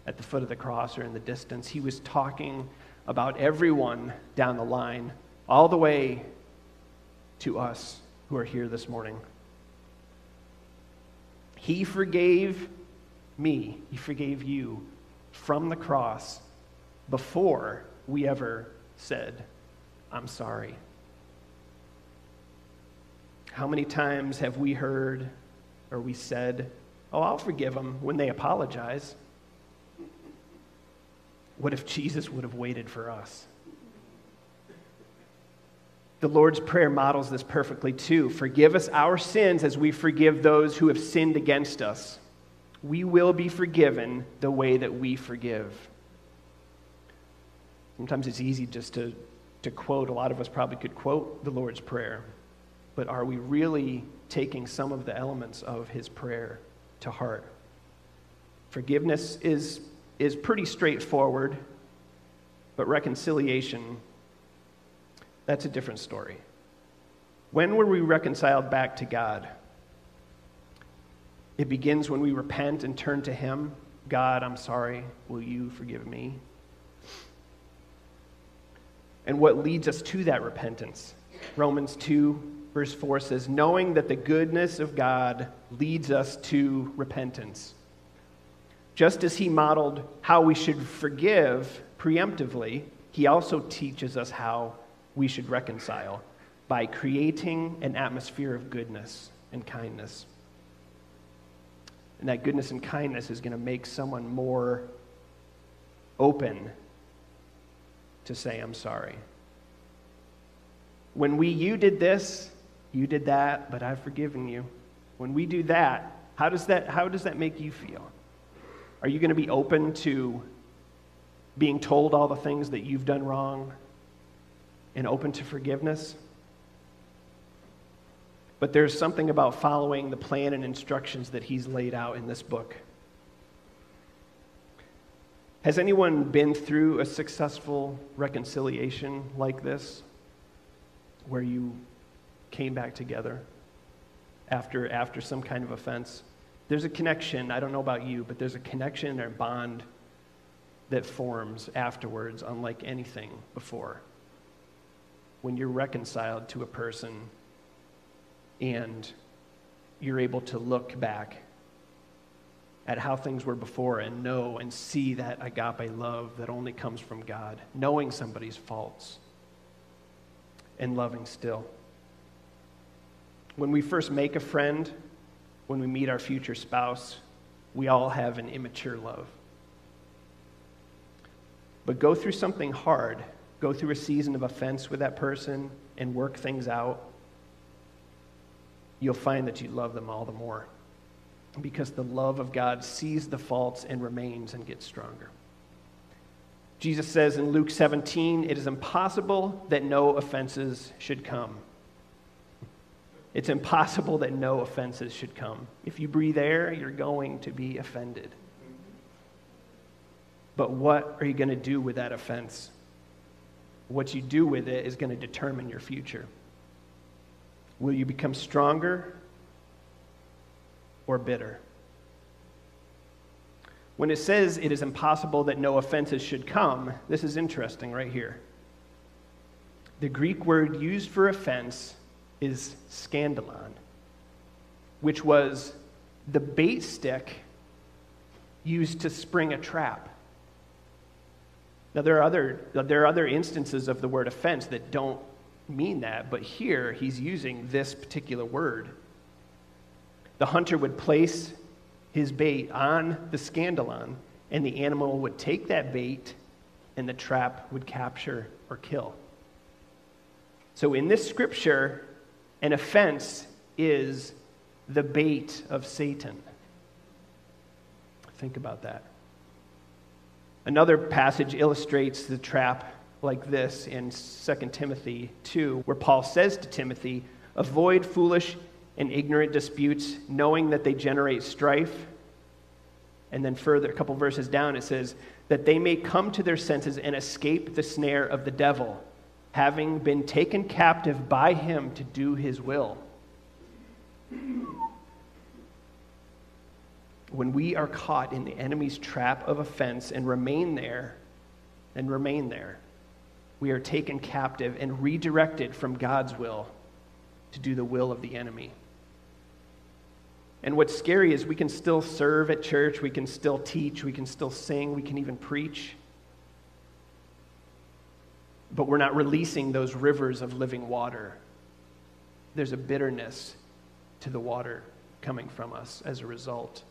at 0.08 0.18
the 0.18 0.24
foot 0.24 0.42
of 0.42 0.50
the 0.50 0.56
cross 0.56 0.98
or 0.98 1.04
in 1.04 1.14
the 1.14 1.20
distance. 1.20 1.68
He 1.68 1.82
was 1.82 2.00
talking 2.00 2.68
about 3.08 3.38
everyone 3.38 4.14
down 4.36 4.58
the 4.58 4.64
line, 4.64 5.14
all 5.48 5.70
the 5.70 5.78
way 5.78 6.24
to 7.40 7.60
us 7.60 8.00
who 8.30 8.38
are 8.38 8.44
here 8.44 8.68
this 8.68 8.90
morning. 8.90 9.18
He 11.56 11.84
forgave 11.84 12.70
me, 13.38 13.80
He 13.92 13.98
forgave 13.98 14.44
you 14.44 14.86
from 15.32 15.70
the 15.70 15.76
cross 15.76 16.40
before 17.10 17.84
we 18.08 18.28
ever 18.28 18.68
said, 18.98 19.44
I'm 20.12 20.28
sorry. 20.28 20.76
How 23.52 23.68
many 23.68 23.86
times 23.86 24.40
have 24.40 24.58
we 24.58 24.74
heard 24.74 25.30
or 25.92 26.00
we 26.00 26.14
said, 26.14 26.70
Oh, 27.14 27.22
I'll 27.22 27.38
forgive 27.38 27.74
them 27.74 28.00
when 28.02 28.18
they 28.18 28.30
apologize? 28.30 29.16
What 31.58 31.74
if 31.74 31.86
Jesus 31.86 32.30
would 32.30 32.44
have 32.44 32.54
waited 32.54 32.90
for 32.90 33.10
us? 33.10 33.48
The 36.20 36.28
Lord's 36.28 36.60
Prayer 36.60 36.90
models 36.90 37.30
this 37.30 37.44
perfectly 37.44 37.94
too. 37.94 38.30
Forgive 38.30 38.76
us 38.76 38.90
our 38.90 39.18
sins 39.18 39.64
as 39.64 39.78
we 39.78 39.92
forgive 39.92 40.42
those 40.42 40.76
who 40.78 40.88
have 40.88 41.00
sinned 41.00 41.36
against 41.36 41.82
us. 41.82 42.18
We 42.82 43.04
will 43.04 43.34
be 43.34 43.50
forgiven 43.50 44.26
the 44.40 44.50
way 44.50 44.78
that 44.78 44.94
we 44.94 45.16
forgive. 45.16 45.74
Sometimes 47.98 48.28
it's 48.28 48.42
easy 48.42 48.66
just 48.66 48.94
to, 48.96 49.14
to 49.64 49.72
quote, 49.72 50.10
a 50.10 50.14
lot 50.14 50.32
of 50.32 50.40
us 50.40 50.48
probably 50.48 50.78
could 50.78 50.96
quote 50.96 51.44
the 51.44 51.52
Lord's 51.52 51.80
Prayer, 51.80 52.24
but 52.96 53.08
are 53.08 53.26
we 53.26 53.38
really 53.38 54.04
taking 54.30 54.68
some 54.68 54.92
of 54.92 55.06
the 55.06 55.16
elements 55.16 55.62
of 55.64 55.90
His 55.90 56.10
prayer 56.10 56.60
to 57.02 57.12
heart? 57.12 57.46
Forgiveness 58.70 59.38
is, 59.42 59.82
is 60.20 60.36
pretty 60.36 60.66
straightforward, 60.66 61.58
but 62.76 62.88
reconciliation 62.88 63.98
that's 65.48 65.64
a 65.64 65.70
different 65.70 66.00
story. 66.00 66.38
When 67.52 67.76
were 67.76 67.86
we 67.86 68.02
reconciled 68.02 68.70
back 68.70 68.98
to 68.98 69.06
God? 69.06 69.48
It 71.58 71.70
begins 71.70 72.10
when 72.10 72.20
we 72.20 72.34
repent 72.34 72.84
and 72.84 72.96
turn 72.96 73.24
to 73.24 73.34
Him. 73.34 73.72
God, 74.10 74.44
I'm 74.44 74.58
sorry. 74.58 75.04
Will 75.30 75.42
you 75.42 75.70
forgive 75.72 76.06
me? 76.06 76.36
And 79.26 79.40
what 79.40 79.64
leads 79.64 79.88
us 79.88 80.02
to 80.04 80.26
that 80.26 80.44
repentance? 80.44 81.16
Romans 81.56 81.96
2, 81.96 82.68
verse 82.74 82.94
4 82.94 83.20
says, 83.22 83.50
Knowing 83.50 83.94
that 83.94 84.10
the 84.10 84.16
goodness 84.16 84.80
of 84.80 84.96
God 84.96 85.48
leads 85.80 86.12
us 86.12 86.36
to 86.38 86.92
repentance. 86.98 87.74
Just 88.98 89.24
as 89.24 89.38
He 89.38 89.48
modeled 89.48 90.02
how 90.22 90.42
we 90.42 90.56
should 90.56 90.82
forgive 90.82 91.84
preemptively, 92.00 92.82
He 93.12 93.28
also 93.28 93.60
teaches 93.60 94.18
us 94.18 94.32
how 94.32 94.74
we 95.16 95.28
should 95.28 95.48
reconcile 95.50 96.24
by 96.68 96.88
creating 96.88 97.78
an 97.82 97.96
atmosphere 97.96 98.56
of 98.56 98.72
goodness 98.72 99.30
and 99.54 99.64
kindness. 99.64 100.26
And 102.20 102.28
that 102.30 102.44
goodness 102.44 102.72
and 102.72 102.82
kindness 102.82 103.30
is 103.30 103.40
going 103.40 103.52
to 103.52 103.60
make 103.60 103.86
someone 103.86 104.28
more 104.28 104.82
open 106.18 106.72
to 108.26 108.34
say, 108.34 108.58
I'm 108.58 108.74
sorry. 108.74 109.16
When 111.14 111.38
we, 111.38 111.50
you 111.50 111.78
did 111.78 112.00
this, 112.00 112.50
you 112.94 113.06
did 113.06 113.26
that, 113.28 113.70
but 113.70 113.84
I've 113.84 114.00
forgiven 114.00 114.50
you. 114.50 114.66
When 115.20 115.36
we 115.36 115.46
do 115.46 115.62
that, 115.64 116.18
how 116.34 116.50
does 116.50 116.66
that, 116.66 116.88
how 116.88 117.08
does 117.08 117.24
that 117.24 117.38
make 117.38 117.60
you 117.60 117.72
feel? 117.72 118.12
Are 119.02 119.10
you 119.10 119.20
going 119.20 119.30
to 119.30 119.36
be 119.36 119.50
open 119.50 119.94
to 119.96 120.42
being 121.58 121.80
told 121.80 122.14
all 122.14 122.28
the 122.28 122.36
things 122.36 122.72
that 122.72 122.82
you've 122.82 123.06
done 123.06 123.24
wrong? 123.24 123.74
and 124.98 125.06
open 125.06 125.32
to 125.32 125.44
forgiveness. 125.44 126.16
But 128.60 128.74
there's 128.74 128.98
something 128.98 129.30
about 129.30 129.62
following 129.62 130.10
the 130.10 130.18
plan 130.18 130.54
and 130.54 130.66
instructions 130.66 131.30
that 131.30 131.44
he's 131.44 131.68
laid 131.68 131.94
out 131.94 132.18
in 132.18 132.28
this 132.28 132.42
book. 132.42 132.76
Has 135.62 135.78
anyone 135.78 136.24
been 136.24 136.56
through 136.56 137.00
a 137.00 137.06
successful 137.06 138.00
reconciliation 138.16 139.24
like 139.38 139.62
this, 139.62 140.02
where 141.28 141.44
you 141.44 141.76
came 142.50 142.74
back 142.74 142.96
together 142.96 143.42
after, 144.50 144.92
after 144.92 145.22
some 145.22 145.44
kind 145.44 145.64
of 145.64 145.70
offense? 145.70 146.24
There's 146.68 146.84
a 146.84 146.90
connection, 146.90 147.52
I 147.52 147.60
don't 147.60 147.72
know 147.72 147.80
about 147.80 148.06
you, 148.06 148.24
but 148.24 148.38
there's 148.40 148.56
a 148.56 148.60
connection 148.60 149.20
or 149.20 149.30
bond 149.30 149.84
that 150.90 151.06
forms 151.06 151.70
afterwards, 151.76 152.44
unlike 152.44 152.84
anything 152.84 153.32
before 153.54 154.02
when 155.42 155.58
you're 155.58 155.70
reconciled 155.70 156.50
to 156.50 156.64
a 156.64 156.66
person 156.66 157.30
and 158.60 159.12
you're 160.00 160.20
able 160.20 160.42
to 160.42 160.58
look 160.58 161.00
back 161.00 161.38
at 162.88 162.98
how 162.98 163.16
things 163.16 163.46
were 163.46 163.56
before 163.56 164.00
and 164.00 164.24
know 164.24 164.58
and 164.58 164.74
see 164.74 165.14
that 165.14 165.38
agape 165.42 165.92
love 165.98 166.32
that 166.38 166.50
only 166.50 166.72
comes 166.72 167.00
from 167.00 167.22
God, 167.22 167.62
knowing 167.74 168.12
somebody's 168.12 168.56
faults 168.56 169.20
and 170.80 170.96
loving 170.96 171.26
still. 171.26 171.66
When 173.56 173.72
we 173.72 173.82
first 173.82 174.12
make 174.12 174.36
a 174.36 174.40
friend, 174.40 174.92
when 175.68 175.80
we 175.80 175.88
meet 175.88 176.10
our 176.10 176.20
future 176.20 176.56
spouse, 176.56 177.18
we 177.76 177.88
all 177.88 178.10
have 178.10 178.38
an 178.38 178.50
immature 178.50 178.98
love. 178.98 179.28
But 181.86 182.00
go 182.00 182.16
through 182.16 182.34
something 182.34 182.72
hard 182.72 183.24
go 183.60 183.74
through 183.74 183.92
a 183.92 183.96
season 183.96 184.36
of 184.36 184.44
offense 184.44 184.90
with 184.90 185.00
that 185.00 185.16
person 185.16 185.70
and 185.98 186.14
work 186.14 186.38
things 186.38 186.68
out, 186.68 187.04
you'll 189.00 189.14
find 189.14 189.48
that 189.48 189.62
you 189.62 189.70
love 189.70 189.94
them 189.94 190.10
all 190.10 190.26
the 190.26 190.32
more 190.32 190.68
because 191.62 191.90
the 191.90 192.04
love 192.04 192.40
of 192.40 192.52
God 192.52 192.84
sees 192.84 193.28
the 193.28 193.38
faults 193.38 193.84
and 193.84 194.02
remains 194.04 194.54
and 194.54 194.66
gets 194.66 194.86
stronger. 194.86 195.32
Jesus 196.80 197.08
says 197.08 197.38
in 197.38 197.50
Luke 197.50 197.72
17, 197.72 198.44
it 198.44 198.60
is 198.60 198.68
impossible 198.68 199.66
that 199.70 199.84
no 199.84 200.18
offenses 200.18 200.94
should 201.00 201.24
come. 201.24 201.58
It's 203.38 203.50
impossible 203.50 204.18
that 204.18 204.34
no 204.34 204.62
offenses 204.62 205.14
should 205.14 205.36
come. 205.36 205.68
If 205.86 206.00
you 206.00 206.08
breathe 206.08 206.40
air, 206.40 206.74
you're 206.74 206.90
going 206.90 207.38
to 207.42 207.52
be 207.52 207.78
offended. 207.78 208.32
But 210.56 210.72
what 210.72 211.18
are 211.20 211.26
you 211.28 211.36
going 211.36 211.50
to 211.50 211.56
do 211.56 211.80
with 211.80 211.98
that 211.98 212.12
offense? 212.12 212.72
What 213.90 214.16
you 214.16 214.24
do 214.24 214.48
with 214.48 214.68
it 214.68 214.88
is 214.88 214.96
going 214.96 215.12
to 215.12 215.16
determine 215.16 215.70
your 215.70 215.80
future. 215.80 216.26
Will 217.80 217.94
you 217.94 218.06
become 218.06 218.34
stronger 218.34 219.16
or 221.06 221.20
bitter? 221.20 221.60
When 223.98 224.10
it 224.10 224.18
says 224.18 224.58
it 224.58 224.72
is 224.72 224.82
impossible 224.82 225.44
that 225.44 225.60
no 225.60 225.78
offenses 225.78 226.24
should 226.24 226.48
come, 226.48 226.92
this 227.08 227.24
is 227.24 227.38
interesting 227.38 227.92
right 227.92 228.12
here. 228.12 228.40
The 230.00 230.10
Greek 230.10 230.44
word 230.48 230.82
used 230.82 231.12
for 231.12 231.30
offense 231.30 231.94
is 232.42 232.76
scandalon, 232.90 233.72
which 235.02 235.24
was 235.24 235.74
the 236.28 236.40
bait 236.40 236.84
stick 236.84 237.42
used 238.64 239.02
to 239.02 239.10
spring 239.10 239.54
a 239.54 239.58
trap. 239.58 240.10
Now, 241.96 242.02
there 242.02 242.18
are, 242.18 242.24
other, 242.24 242.60
there 242.74 243.02
are 243.04 243.08
other 243.08 243.26
instances 243.26 243.88
of 243.88 244.02
the 244.02 244.08
word 244.08 244.28
offense 244.28 244.68
that 244.68 244.92
don't 244.92 245.20
mean 245.68 246.02
that, 246.02 246.30
but 246.30 246.42
here 246.42 246.94
he's 246.94 247.20
using 247.20 247.68
this 247.70 247.96
particular 247.96 248.46
word. 248.46 248.90
The 250.38 250.46
hunter 250.46 250.78
would 250.78 250.98
place 250.98 251.54
his 252.12 252.32
bait 252.32 252.72
on 252.72 253.18
the 253.32 253.38
scandalon, 253.38 254.16
and 254.52 254.66
the 254.66 254.84
animal 254.84 255.20
would 255.20 255.38
take 255.38 255.68
that 255.68 255.92
bait, 255.92 256.34
and 256.98 257.08
the 257.08 257.14
trap 257.14 257.72
would 257.72 257.86
capture 257.86 258.48
or 258.70 258.78
kill. 258.78 259.16
So, 260.76 260.94
in 260.94 261.08
this 261.08 261.28
scripture, 261.28 262.07
an 262.62 262.74
offense 262.74 263.48
is 263.78 264.34
the 264.90 265.04
bait 265.04 265.64
of 265.70 265.86
Satan. 265.86 266.42
Think 268.38 268.58
about 268.58 268.84
that. 268.84 269.04
Another 270.66 270.98
passage 270.98 271.56
illustrates 271.56 272.26
the 272.26 272.38
trap 272.38 272.94
like 273.22 273.50
this 273.50 273.88
in 273.88 274.12
2 274.12 274.70
Timothy 274.72 275.32
2, 275.44 275.84
where 275.86 275.96
Paul 275.96 276.24
says 276.24 276.58
to 276.58 276.68
Timothy, 276.68 277.24
Avoid 277.56 278.06
foolish 278.06 278.56
and 278.98 279.12
ignorant 279.12 279.52
disputes, 279.52 280.18
knowing 280.28 280.70
that 280.70 280.84
they 280.84 280.94
generate 280.94 281.44
strife. 281.44 282.08
And 283.32 283.44
then 283.44 283.56
further, 283.56 283.90
a 283.90 283.94
couple 283.94 284.16
verses 284.16 284.48
down, 284.48 284.76
it 284.76 284.84
says, 284.84 285.16
That 285.48 285.66
they 285.66 285.80
may 285.80 285.96
come 285.96 286.32
to 286.32 286.44
their 286.44 286.58
senses 286.58 286.98
and 286.98 287.16
escape 287.16 287.74
the 287.74 287.84
snare 287.84 288.26
of 288.26 288.46
the 288.46 288.52
devil, 288.52 289.04
having 289.58 289.98
been 289.98 290.24
taken 290.24 290.64
captive 290.64 291.28
by 291.28 291.52
him 291.54 291.92
to 291.96 292.04
do 292.04 292.36
his 292.36 292.62
will 292.62 292.96
when 297.32 297.52
we 297.52 297.76
are 297.76 297.88
caught 297.88 298.34
in 298.34 298.46
the 298.46 298.56
enemy's 298.58 299.00
trap 299.00 299.48
of 299.48 299.58
offense 299.58 300.12
and 300.12 300.28
remain 300.28 300.76
there, 300.76 301.16
and 301.96 302.12
remain 302.12 302.50
there, 302.50 302.78
we 303.60 303.72
are 303.72 303.80
taken 303.80 304.20
captive 304.20 304.78
and 304.80 305.02
redirected 305.02 305.76
from 305.76 305.96
God's 305.96 306.38
will 306.38 306.68
to 307.54 307.60
do 307.60 307.74
the 307.74 307.84
will 307.84 308.12
of 308.12 308.22
the 308.22 308.36
enemy. 308.36 308.72
And 310.62 310.78
what's 310.78 310.96
scary 310.96 311.34
is 311.34 311.48
we 311.48 311.56
can 311.56 311.70
still 311.70 312.02
serve 312.04 312.52
at 312.52 312.62
church, 312.62 313.02
we 313.02 313.10
can 313.10 313.26
still 313.26 313.58
teach, 313.58 314.04
we 314.04 314.12
can 314.12 314.28
still 314.28 314.52
sing, 314.52 314.94
we 314.94 315.02
can 315.02 315.18
even 315.18 315.36
preach. 315.36 315.96
But 318.76 318.88
we're 318.88 318.98
not 318.98 319.16
releasing 319.16 319.72
those 319.72 319.96
rivers 319.96 320.42
of 320.42 320.54
living 320.54 320.88
water. 320.90 321.38
There's 322.56 322.74
a 322.74 322.78
bitterness 322.78 323.56
to 324.22 324.30
the 324.30 324.40
water 324.40 324.84
coming 325.22 325.48
from 325.48 325.74
us 325.74 326.02
as 326.06 326.22
a 326.22 326.28
result 326.28 326.84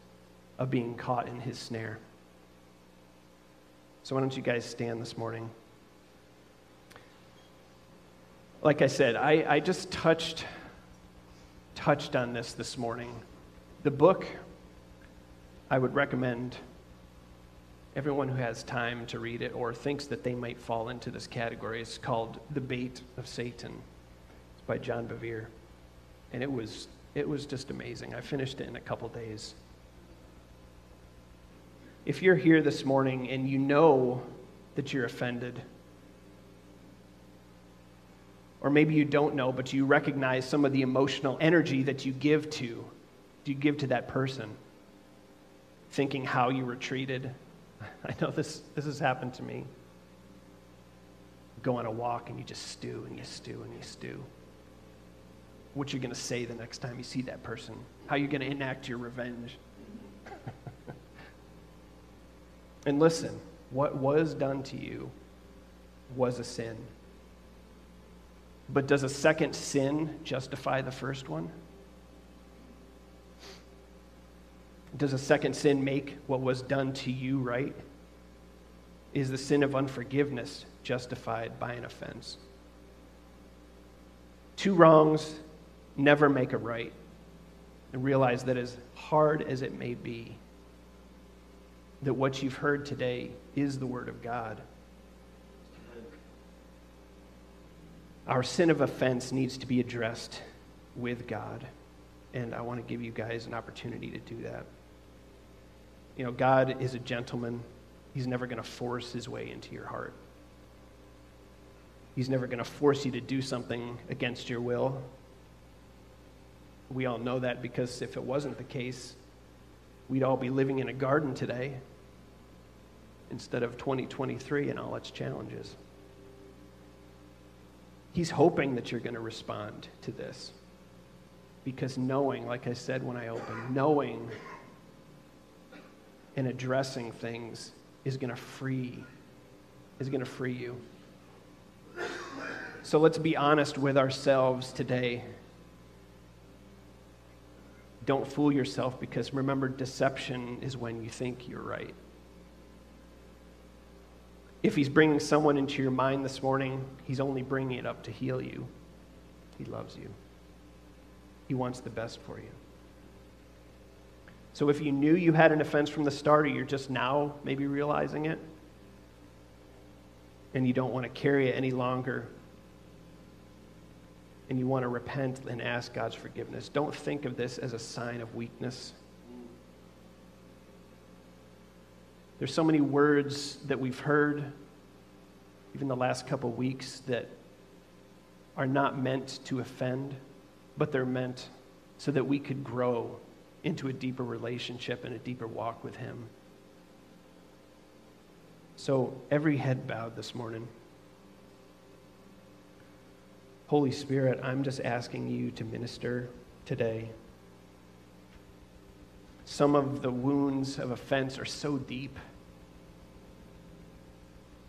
of 0.58 0.70
being 0.70 0.94
caught 0.94 1.28
in 1.28 1.40
his 1.40 1.58
snare. 1.58 1.98
So, 4.02 4.14
why 4.14 4.20
don't 4.20 4.36
you 4.36 4.42
guys 4.42 4.64
stand 4.64 5.00
this 5.00 5.18
morning? 5.18 5.50
like 8.66 8.82
I 8.82 8.88
said, 8.88 9.14
I, 9.14 9.44
I 9.48 9.60
just 9.60 9.92
touched, 9.92 10.44
touched 11.76 12.16
on 12.16 12.32
this 12.32 12.52
this 12.52 12.76
morning. 12.76 13.14
The 13.84 13.92
book 13.92 14.26
I 15.70 15.78
would 15.78 15.94
recommend 15.94 16.56
everyone 17.96 18.28
who 18.28 18.36
has 18.36 18.62
time 18.62 19.06
to 19.06 19.18
read 19.18 19.40
it 19.40 19.54
or 19.54 19.72
thinks 19.72 20.04
that 20.04 20.22
they 20.22 20.34
might 20.34 20.58
fall 20.58 20.90
into 20.90 21.10
this 21.10 21.26
category 21.26 21.80
is 21.80 21.96
called 21.96 22.38
The 22.52 22.60
Bait 22.60 23.00
of 23.16 23.26
Satan. 23.26 23.72
It's 23.72 24.66
by 24.66 24.76
John 24.76 25.08
Bevere. 25.08 25.46
And 26.34 26.42
it 26.42 26.52
was, 26.52 26.88
it 27.14 27.26
was 27.26 27.46
just 27.46 27.70
amazing. 27.70 28.14
I 28.14 28.20
finished 28.20 28.60
it 28.60 28.68
in 28.68 28.76
a 28.76 28.80
couple 28.80 29.08
days. 29.08 29.54
If 32.04 32.22
you're 32.22 32.36
here 32.36 32.60
this 32.60 32.84
morning 32.84 33.30
and 33.30 33.48
you 33.48 33.58
know 33.58 34.20
that 34.74 34.92
you're 34.92 35.06
offended, 35.06 35.58
or 38.60 38.68
maybe 38.68 38.94
you 38.94 39.06
don't 39.06 39.34
know, 39.34 39.52
but 39.52 39.72
you 39.72 39.86
recognize 39.86 40.46
some 40.46 40.66
of 40.66 40.72
the 40.72 40.82
emotional 40.82 41.38
energy 41.40 41.82
that 41.84 42.04
you 42.04 42.12
give 42.12 42.50
to, 42.50 42.84
you 43.46 43.54
give 43.54 43.78
to 43.78 43.86
that 43.86 44.08
person, 44.08 44.50
thinking 45.92 46.26
how 46.26 46.50
you 46.50 46.66
were 46.66 46.76
treated. 46.76 47.30
I 48.08 48.14
know 48.20 48.30
this, 48.30 48.62
this 48.74 48.84
has 48.84 48.98
happened 48.98 49.34
to 49.34 49.42
me. 49.42 49.64
Go 51.62 51.76
on 51.76 51.86
a 51.86 51.90
walk 51.90 52.28
and 52.30 52.38
you 52.38 52.44
just 52.44 52.68
stew 52.68 53.04
and 53.08 53.18
you 53.18 53.24
stew 53.24 53.62
and 53.64 53.72
you 53.72 53.82
stew. 53.82 54.22
What 55.74 55.92
you're 55.92 56.00
going 56.00 56.14
to 56.14 56.20
say 56.20 56.44
the 56.44 56.54
next 56.54 56.78
time 56.78 56.96
you 56.98 57.04
see 57.04 57.22
that 57.22 57.42
person, 57.42 57.74
how 58.06 58.16
you're 58.16 58.28
going 58.28 58.40
to 58.40 58.46
enact 58.46 58.88
your 58.88 58.98
revenge. 58.98 59.58
and 62.86 62.98
listen, 62.98 63.40
what 63.70 63.96
was 63.96 64.34
done 64.34 64.62
to 64.64 64.76
you 64.76 65.10
was 66.14 66.38
a 66.38 66.44
sin. 66.44 66.76
But 68.68 68.86
does 68.86 69.02
a 69.02 69.08
second 69.08 69.54
sin 69.54 70.18
justify 70.22 70.82
the 70.82 70.92
first 70.92 71.28
one? 71.28 71.50
Does 74.96 75.12
a 75.12 75.18
second 75.18 75.54
sin 75.54 75.84
make 75.84 76.16
what 76.26 76.40
was 76.40 76.62
done 76.62 76.92
to 76.94 77.12
you 77.12 77.38
right? 77.38 77.74
Is 79.16 79.30
the 79.30 79.38
sin 79.38 79.62
of 79.62 79.74
unforgiveness 79.74 80.66
justified 80.82 81.58
by 81.58 81.72
an 81.72 81.86
offense? 81.86 82.36
Two 84.56 84.74
wrongs 84.74 85.36
never 85.96 86.28
make 86.28 86.52
a 86.52 86.58
right. 86.58 86.92
And 87.94 88.04
realize 88.04 88.44
that 88.44 88.58
as 88.58 88.76
hard 88.94 89.40
as 89.40 89.62
it 89.62 89.72
may 89.72 89.94
be, 89.94 90.36
that 92.02 92.12
what 92.12 92.42
you've 92.42 92.56
heard 92.56 92.84
today 92.84 93.30
is 93.54 93.78
the 93.78 93.86
Word 93.86 94.10
of 94.10 94.20
God. 94.20 94.60
Our 98.28 98.42
sin 98.42 98.68
of 98.68 98.82
offense 98.82 99.32
needs 99.32 99.56
to 99.56 99.66
be 99.66 99.80
addressed 99.80 100.42
with 100.94 101.26
God. 101.26 101.66
And 102.34 102.54
I 102.54 102.60
want 102.60 102.86
to 102.86 102.86
give 102.86 103.02
you 103.02 103.12
guys 103.12 103.46
an 103.46 103.54
opportunity 103.54 104.10
to 104.10 104.18
do 104.18 104.42
that. 104.42 104.66
You 106.18 106.26
know, 106.26 106.32
God 106.32 106.82
is 106.82 106.92
a 106.92 106.98
gentleman. 106.98 107.62
He's 108.16 108.26
never 108.26 108.46
going 108.46 108.56
to 108.56 108.66
force 108.66 109.12
his 109.12 109.28
way 109.28 109.50
into 109.50 109.74
your 109.74 109.84
heart. 109.84 110.14
He's 112.14 112.30
never 112.30 112.46
going 112.46 112.60
to 112.60 112.64
force 112.64 113.04
you 113.04 113.12
to 113.12 113.20
do 113.20 113.42
something 113.42 113.98
against 114.08 114.48
your 114.48 114.62
will. 114.62 115.02
We 116.90 117.04
all 117.04 117.18
know 117.18 117.40
that 117.40 117.60
because 117.60 118.00
if 118.00 118.16
it 118.16 118.22
wasn't 118.22 118.56
the 118.56 118.64
case, 118.64 119.14
we'd 120.08 120.22
all 120.22 120.38
be 120.38 120.48
living 120.48 120.78
in 120.78 120.88
a 120.88 120.94
garden 120.94 121.34
today 121.34 121.74
instead 123.30 123.62
of 123.62 123.76
2023 123.76 124.70
and 124.70 124.78
all 124.78 124.96
its 124.96 125.10
challenges. 125.10 125.76
He's 128.14 128.30
hoping 128.30 128.76
that 128.76 128.90
you're 128.90 129.00
going 129.02 129.12
to 129.12 129.20
respond 129.20 129.88
to 130.00 130.10
this. 130.10 130.52
Because 131.64 131.98
knowing, 131.98 132.46
like 132.46 132.66
I 132.66 132.72
said 132.72 133.02
when 133.02 133.18
I 133.18 133.28
opened, 133.28 133.74
knowing 133.74 134.30
and 136.34 136.46
addressing 136.46 137.12
things 137.12 137.72
is 138.06 138.16
going 138.16 138.30
to 138.30 138.36
free 138.36 139.04
is 139.98 140.08
going 140.08 140.20
to 140.20 140.30
free 140.30 140.52
you. 140.52 140.76
So 142.82 142.98
let's 142.98 143.18
be 143.18 143.36
honest 143.36 143.78
with 143.78 143.98
ourselves 143.98 144.72
today. 144.72 145.24
Don't 148.04 148.26
fool 148.26 148.52
yourself 148.52 149.00
because 149.00 149.34
remember, 149.34 149.68
deception 149.68 150.58
is 150.60 150.76
when 150.76 151.02
you 151.02 151.10
think 151.10 151.48
you're 151.48 151.62
right. 151.62 151.94
If 154.62 154.76
he's 154.76 154.88
bringing 154.88 155.18
someone 155.18 155.56
into 155.56 155.82
your 155.82 155.90
mind 155.90 156.24
this 156.24 156.42
morning, 156.42 156.84
he's 157.04 157.18
only 157.18 157.42
bringing 157.42 157.78
it 157.78 157.86
up 157.86 158.04
to 158.04 158.12
heal 158.12 158.40
you. 158.40 158.66
He 159.58 159.64
loves 159.64 159.96
you, 159.96 160.08
he 161.48 161.54
wants 161.54 161.80
the 161.80 161.90
best 161.90 162.20
for 162.20 162.38
you. 162.38 162.50
So 164.56 164.70
if 164.70 164.80
you 164.80 164.90
knew 164.90 165.14
you 165.14 165.34
had 165.34 165.52
an 165.52 165.60
offense 165.60 165.90
from 165.90 166.04
the 166.04 166.10
start, 166.10 166.46
or 166.46 166.48
you're 166.48 166.64
just 166.64 166.88
now 166.88 167.34
maybe 167.44 167.66
realizing 167.66 168.24
it, 168.24 168.38
and 170.54 170.66
you 170.66 170.72
don't 170.72 170.94
want 170.94 171.04
to 171.04 171.10
carry 171.10 171.50
it 171.50 171.52
any 171.52 171.72
longer, 171.72 172.26
and 174.48 174.58
you 174.58 174.66
want 174.66 174.84
to 174.84 174.88
repent 174.88 175.40
and 175.46 175.60
ask 175.60 175.92
God's 175.92 176.14
forgiveness, 176.14 176.70
don't 176.70 176.94
think 176.94 177.26
of 177.26 177.36
this 177.36 177.58
as 177.58 177.74
a 177.74 177.78
sign 177.78 178.22
of 178.22 178.34
weakness. 178.34 178.94
There's 182.38 182.54
so 182.54 182.64
many 182.64 182.80
words 182.80 183.58
that 183.66 183.78
we've 183.78 184.00
heard, 184.00 184.42
even 185.74 185.86
the 185.86 185.96
last 185.96 186.26
couple 186.26 186.50
weeks, 186.50 187.00
that 187.00 187.28
are 188.56 188.66
not 188.66 188.98
meant 188.98 189.38
to 189.44 189.60
offend, 189.60 190.14
but 190.78 190.92
they're 190.92 191.04
meant 191.04 191.50
so 191.98 192.10
that 192.10 192.24
we 192.24 192.38
could 192.38 192.64
grow 192.64 193.20
into 193.66 193.88
a 193.88 193.92
deeper 193.92 194.22
relationship 194.22 195.04
and 195.04 195.12
a 195.12 195.18
deeper 195.18 195.46
walk 195.46 195.82
with 195.82 195.96
Him. 195.96 196.28
So, 198.76 199.12
every 199.28 199.56
head 199.56 199.88
bowed 199.88 200.14
this 200.14 200.36
morning. 200.36 200.68
Holy 203.66 203.90
Spirit, 203.90 204.38
I'm 204.44 204.62
just 204.62 204.80
asking 204.80 205.28
you 205.28 205.50
to 205.50 205.64
minister 205.64 206.28
today. 206.64 207.10
Some 209.44 209.74
of 209.74 210.00
the 210.00 210.12
wounds 210.12 210.78
of 210.78 210.92
offense 210.92 211.36
are 211.36 211.44
so 211.44 211.76
deep. 211.76 212.16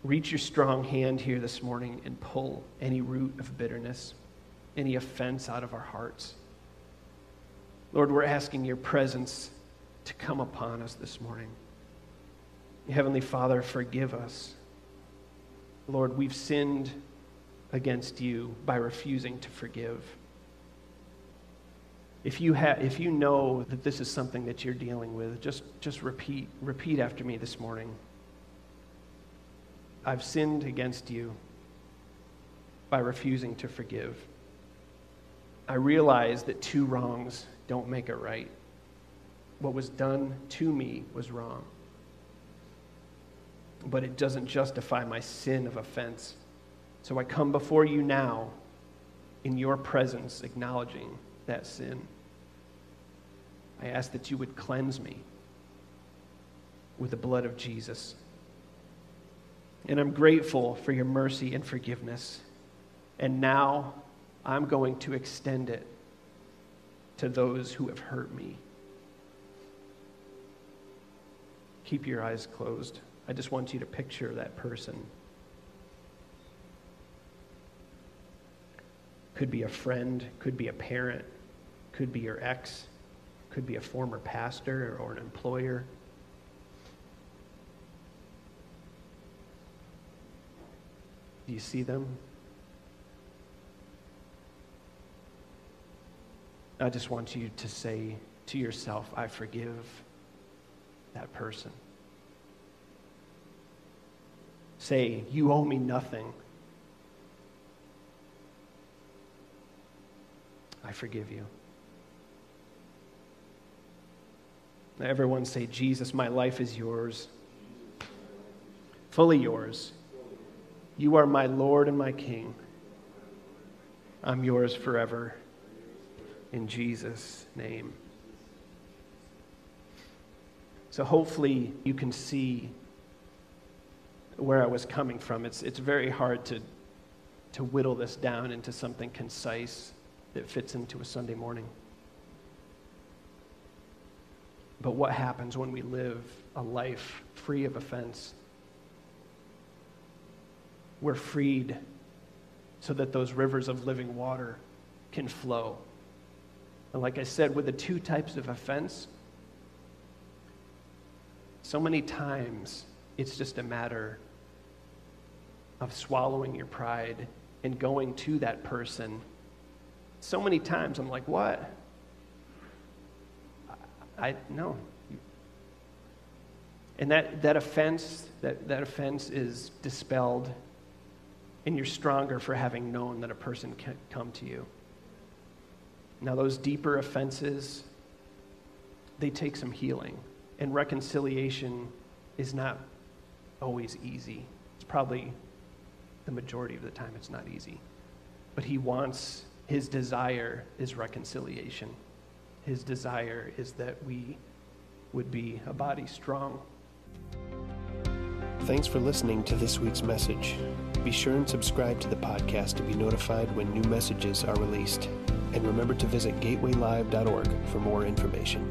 Reach 0.02 0.32
your 0.32 0.40
strong 0.40 0.82
hand 0.82 1.20
here 1.20 1.38
this 1.38 1.62
morning 1.62 2.00
and 2.04 2.20
pull 2.20 2.64
any 2.80 3.00
root 3.00 3.38
of 3.38 3.56
bitterness, 3.56 4.14
any 4.76 4.96
offense 4.96 5.48
out 5.48 5.62
of 5.62 5.72
our 5.72 5.80
hearts. 5.80 6.34
Lord, 7.92 8.12
we're 8.12 8.24
asking 8.24 8.64
your 8.64 8.76
presence 8.76 9.50
to 10.04 10.14
come 10.14 10.40
upon 10.40 10.82
us 10.82 10.94
this 10.94 11.20
morning. 11.20 11.48
Heavenly 12.90 13.20
Father, 13.20 13.62
forgive 13.62 14.14
us. 14.14 14.54
Lord, 15.88 16.16
we've 16.16 16.34
sinned 16.34 16.90
against 17.72 18.20
you 18.20 18.54
by 18.66 18.76
refusing 18.76 19.38
to 19.40 19.48
forgive. 19.50 20.02
If 22.24 22.40
you, 22.40 22.52
ha- 22.54 22.76
if 22.80 23.00
you 23.00 23.10
know 23.10 23.64
that 23.70 23.82
this 23.82 24.00
is 24.00 24.10
something 24.10 24.44
that 24.46 24.64
you're 24.64 24.74
dealing 24.74 25.14
with, 25.14 25.40
just, 25.40 25.62
just 25.80 26.02
repeat, 26.02 26.48
repeat 26.60 26.98
after 26.98 27.24
me 27.24 27.36
this 27.36 27.58
morning. 27.58 27.94
I've 30.04 30.22
sinned 30.22 30.64
against 30.64 31.10
you 31.10 31.34
by 32.90 32.98
refusing 32.98 33.54
to 33.56 33.68
forgive. 33.68 34.16
I 35.68 35.74
realize 35.74 36.42
that 36.44 36.60
two 36.60 36.84
wrongs 36.86 37.46
don't 37.68 37.88
make 37.88 38.08
it 38.08 38.16
right. 38.16 38.50
What 39.60 39.74
was 39.74 39.88
done 39.88 40.34
to 40.50 40.72
me 40.72 41.04
was 41.14 41.30
wrong. 41.30 41.64
But 43.86 44.02
it 44.02 44.16
doesn't 44.16 44.46
justify 44.46 45.04
my 45.04 45.20
sin 45.20 45.66
of 45.66 45.76
offense. 45.76 46.34
So 47.02 47.18
I 47.18 47.24
come 47.24 47.52
before 47.52 47.84
you 47.84 48.02
now 48.02 48.50
in 49.44 49.56
your 49.56 49.76
presence, 49.76 50.42
acknowledging 50.42 51.16
that 51.46 51.66
sin. 51.66 52.00
I 53.80 53.88
ask 53.88 54.10
that 54.12 54.30
you 54.30 54.36
would 54.36 54.56
cleanse 54.56 54.98
me 54.98 55.16
with 56.98 57.10
the 57.10 57.16
blood 57.16 57.44
of 57.44 57.56
Jesus. 57.56 58.14
And 59.86 60.00
I'm 60.00 60.10
grateful 60.10 60.74
for 60.74 60.92
your 60.92 61.04
mercy 61.04 61.54
and 61.54 61.64
forgiveness. 61.64 62.40
And 63.18 63.40
now 63.40 63.94
I'm 64.44 64.66
going 64.66 64.98
to 65.00 65.12
extend 65.12 65.70
it 65.70 65.86
to 67.18 67.28
those 67.28 67.72
who 67.72 67.88
have 67.88 67.98
hurt 67.98 68.34
me. 68.34 68.56
Keep 71.84 72.06
your 72.06 72.22
eyes 72.22 72.46
closed. 72.46 73.00
I 73.28 73.32
just 73.32 73.52
want 73.52 73.74
you 73.74 73.80
to 73.80 73.86
picture 73.86 74.34
that 74.34 74.56
person. 74.56 74.96
Could 79.34 79.50
be 79.50 79.62
a 79.62 79.68
friend, 79.68 80.24
could 80.38 80.56
be 80.56 80.68
a 80.68 80.72
parent, 80.72 81.24
could 81.92 82.12
be 82.12 82.20
your 82.20 82.42
ex, 82.42 82.86
could 83.50 83.66
be 83.66 83.76
a 83.76 83.80
former 83.80 84.18
pastor 84.18 84.96
or 85.00 85.12
an 85.12 85.18
employer. 85.18 85.84
Do 91.46 91.52
you 91.52 91.60
see 91.60 91.82
them? 91.82 92.06
I 96.80 96.90
just 96.90 97.10
want 97.10 97.34
you 97.34 97.50
to 97.56 97.68
say 97.68 98.16
to 98.46 98.58
yourself, 98.58 99.10
I 99.16 99.26
forgive 99.26 99.84
that 101.14 101.32
person. 101.32 101.72
Say, 104.78 105.24
You 105.30 105.52
owe 105.52 105.64
me 105.64 105.76
nothing. 105.76 106.32
I 110.84 110.92
forgive 110.92 111.30
you. 111.30 111.44
Now 114.98 115.06
everyone 115.06 115.44
say, 115.44 115.66
Jesus, 115.66 116.14
my 116.14 116.28
life 116.28 116.60
is 116.60 116.76
yours, 116.76 117.28
fully 119.10 119.38
yours. 119.38 119.92
You 120.96 121.16
are 121.16 121.26
my 121.26 121.46
Lord 121.46 121.88
and 121.88 121.96
my 121.96 122.12
King. 122.12 122.54
I'm 124.24 124.42
yours 124.42 124.74
forever. 124.74 125.34
In 126.52 126.66
Jesus' 126.66 127.46
name. 127.56 127.92
So 130.90 131.04
hopefully 131.04 131.72
you 131.84 131.94
can 131.94 132.10
see 132.10 132.70
where 134.36 134.62
I 134.62 134.66
was 134.66 134.86
coming 134.86 135.18
from. 135.18 135.44
It's, 135.44 135.62
it's 135.62 135.78
very 135.78 136.08
hard 136.08 136.44
to, 136.46 136.60
to 137.52 137.64
whittle 137.64 137.94
this 137.94 138.16
down 138.16 138.50
into 138.50 138.72
something 138.72 139.10
concise 139.10 139.92
that 140.34 140.48
fits 140.48 140.74
into 140.74 141.00
a 141.00 141.04
Sunday 141.04 141.34
morning. 141.34 141.68
But 144.80 144.92
what 144.92 145.12
happens 145.12 145.56
when 145.56 145.72
we 145.72 145.82
live 145.82 146.22
a 146.54 146.62
life 146.62 147.22
free 147.34 147.64
of 147.64 147.76
offense? 147.76 148.34
We're 151.00 151.14
freed 151.14 151.76
so 152.80 152.94
that 152.94 153.12
those 153.12 153.32
rivers 153.32 153.68
of 153.68 153.86
living 153.86 154.16
water 154.16 154.56
can 155.10 155.26
flow. 155.26 155.78
And 156.98 157.02
like 157.04 157.18
I 157.18 157.22
said, 157.22 157.54
with 157.54 157.66
the 157.66 157.70
two 157.70 158.00
types 158.00 158.36
of 158.36 158.48
offense, 158.48 159.06
so 161.62 161.78
many 161.78 162.02
times 162.02 162.86
it's 163.16 163.38
just 163.38 163.58
a 163.58 163.62
matter 163.62 164.18
of 165.80 165.94
swallowing 165.94 166.56
your 166.56 166.66
pride 166.66 167.28
and 167.62 167.78
going 167.78 168.14
to 168.14 168.40
that 168.40 168.64
person. 168.64 169.20
So 170.18 170.40
many 170.40 170.58
times 170.58 170.98
I'm 170.98 171.08
like, 171.08 171.28
what? 171.28 171.70
I 174.18 174.34
no. 174.50 174.76
And 176.98 177.12
that, 177.12 177.42
that 177.42 177.56
offense, 177.56 178.26
that, 178.40 178.66
that 178.66 178.82
offense 178.82 179.30
is 179.30 179.70
dispelled, 179.82 180.52
and 181.64 181.76
you're 181.76 181.86
stronger 181.86 182.40
for 182.40 182.56
having 182.56 182.90
known 182.90 183.20
that 183.20 183.30
a 183.30 183.36
person 183.36 183.76
can 183.76 183.96
come 184.10 184.32
to 184.32 184.46
you. 184.46 184.66
Now, 186.20 186.34
those 186.34 186.58
deeper 186.58 186.98
offenses, 186.98 187.84
they 189.18 189.30
take 189.30 189.56
some 189.56 189.70
healing, 189.70 190.18
and 190.58 190.74
reconciliation 190.74 191.88
is 192.36 192.54
not 192.54 192.78
always 193.62 193.96
easy. 194.02 194.44
It's 194.76 194.84
probably 194.84 195.32
the 196.24 196.32
majority 196.32 196.76
of 196.76 196.82
the 196.82 196.90
time 196.90 197.12
it's 197.14 197.30
not 197.30 197.46
easy. 197.48 197.80
But 198.54 198.64
he 198.64 198.78
wants, 198.78 199.44
his 199.66 199.88
desire 199.88 200.64
is 200.78 200.96
reconciliation. 200.96 201.94
His 202.62 202.82
desire 202.82 203.52
is 203.56 203.72
that 203.72 204.02
we 204.04 204.36
would 205.12 205.30
be 205.30 205.60
a 205.66 205.72
body 205.72 206.06
strong. 206.06 206.60
Thanks 208.62 208.86
for 208.86 208.98
listening 208.98 209.44
to 209.44 209.54
this 209.54 209.78
week's 209.78 210.02
message. 210.02 210.56
Be 211.02 211.10
sure 211.10 211.34
and 211.34 211.48
subscribe 211.48 212.00
to 212.00 212.08
the 212.08 212.16
podcast 212.16 212.74
to 212.76 212.82
be 212.82 212.94
notified 212.94 213.54
when 213.56 213.72
new 213.72 213.88
messages 213.88 214.44
are 214.44 214.56
released. 214.56 215.08
And 215.52 215.66
remember 215.66 215.94
to 215.94 216.06
visit 216.06 216.38
gatewaylive.org 216.40 217.48
for 217.72 217.80
more 217.80 218.04
information. 218.04 218.68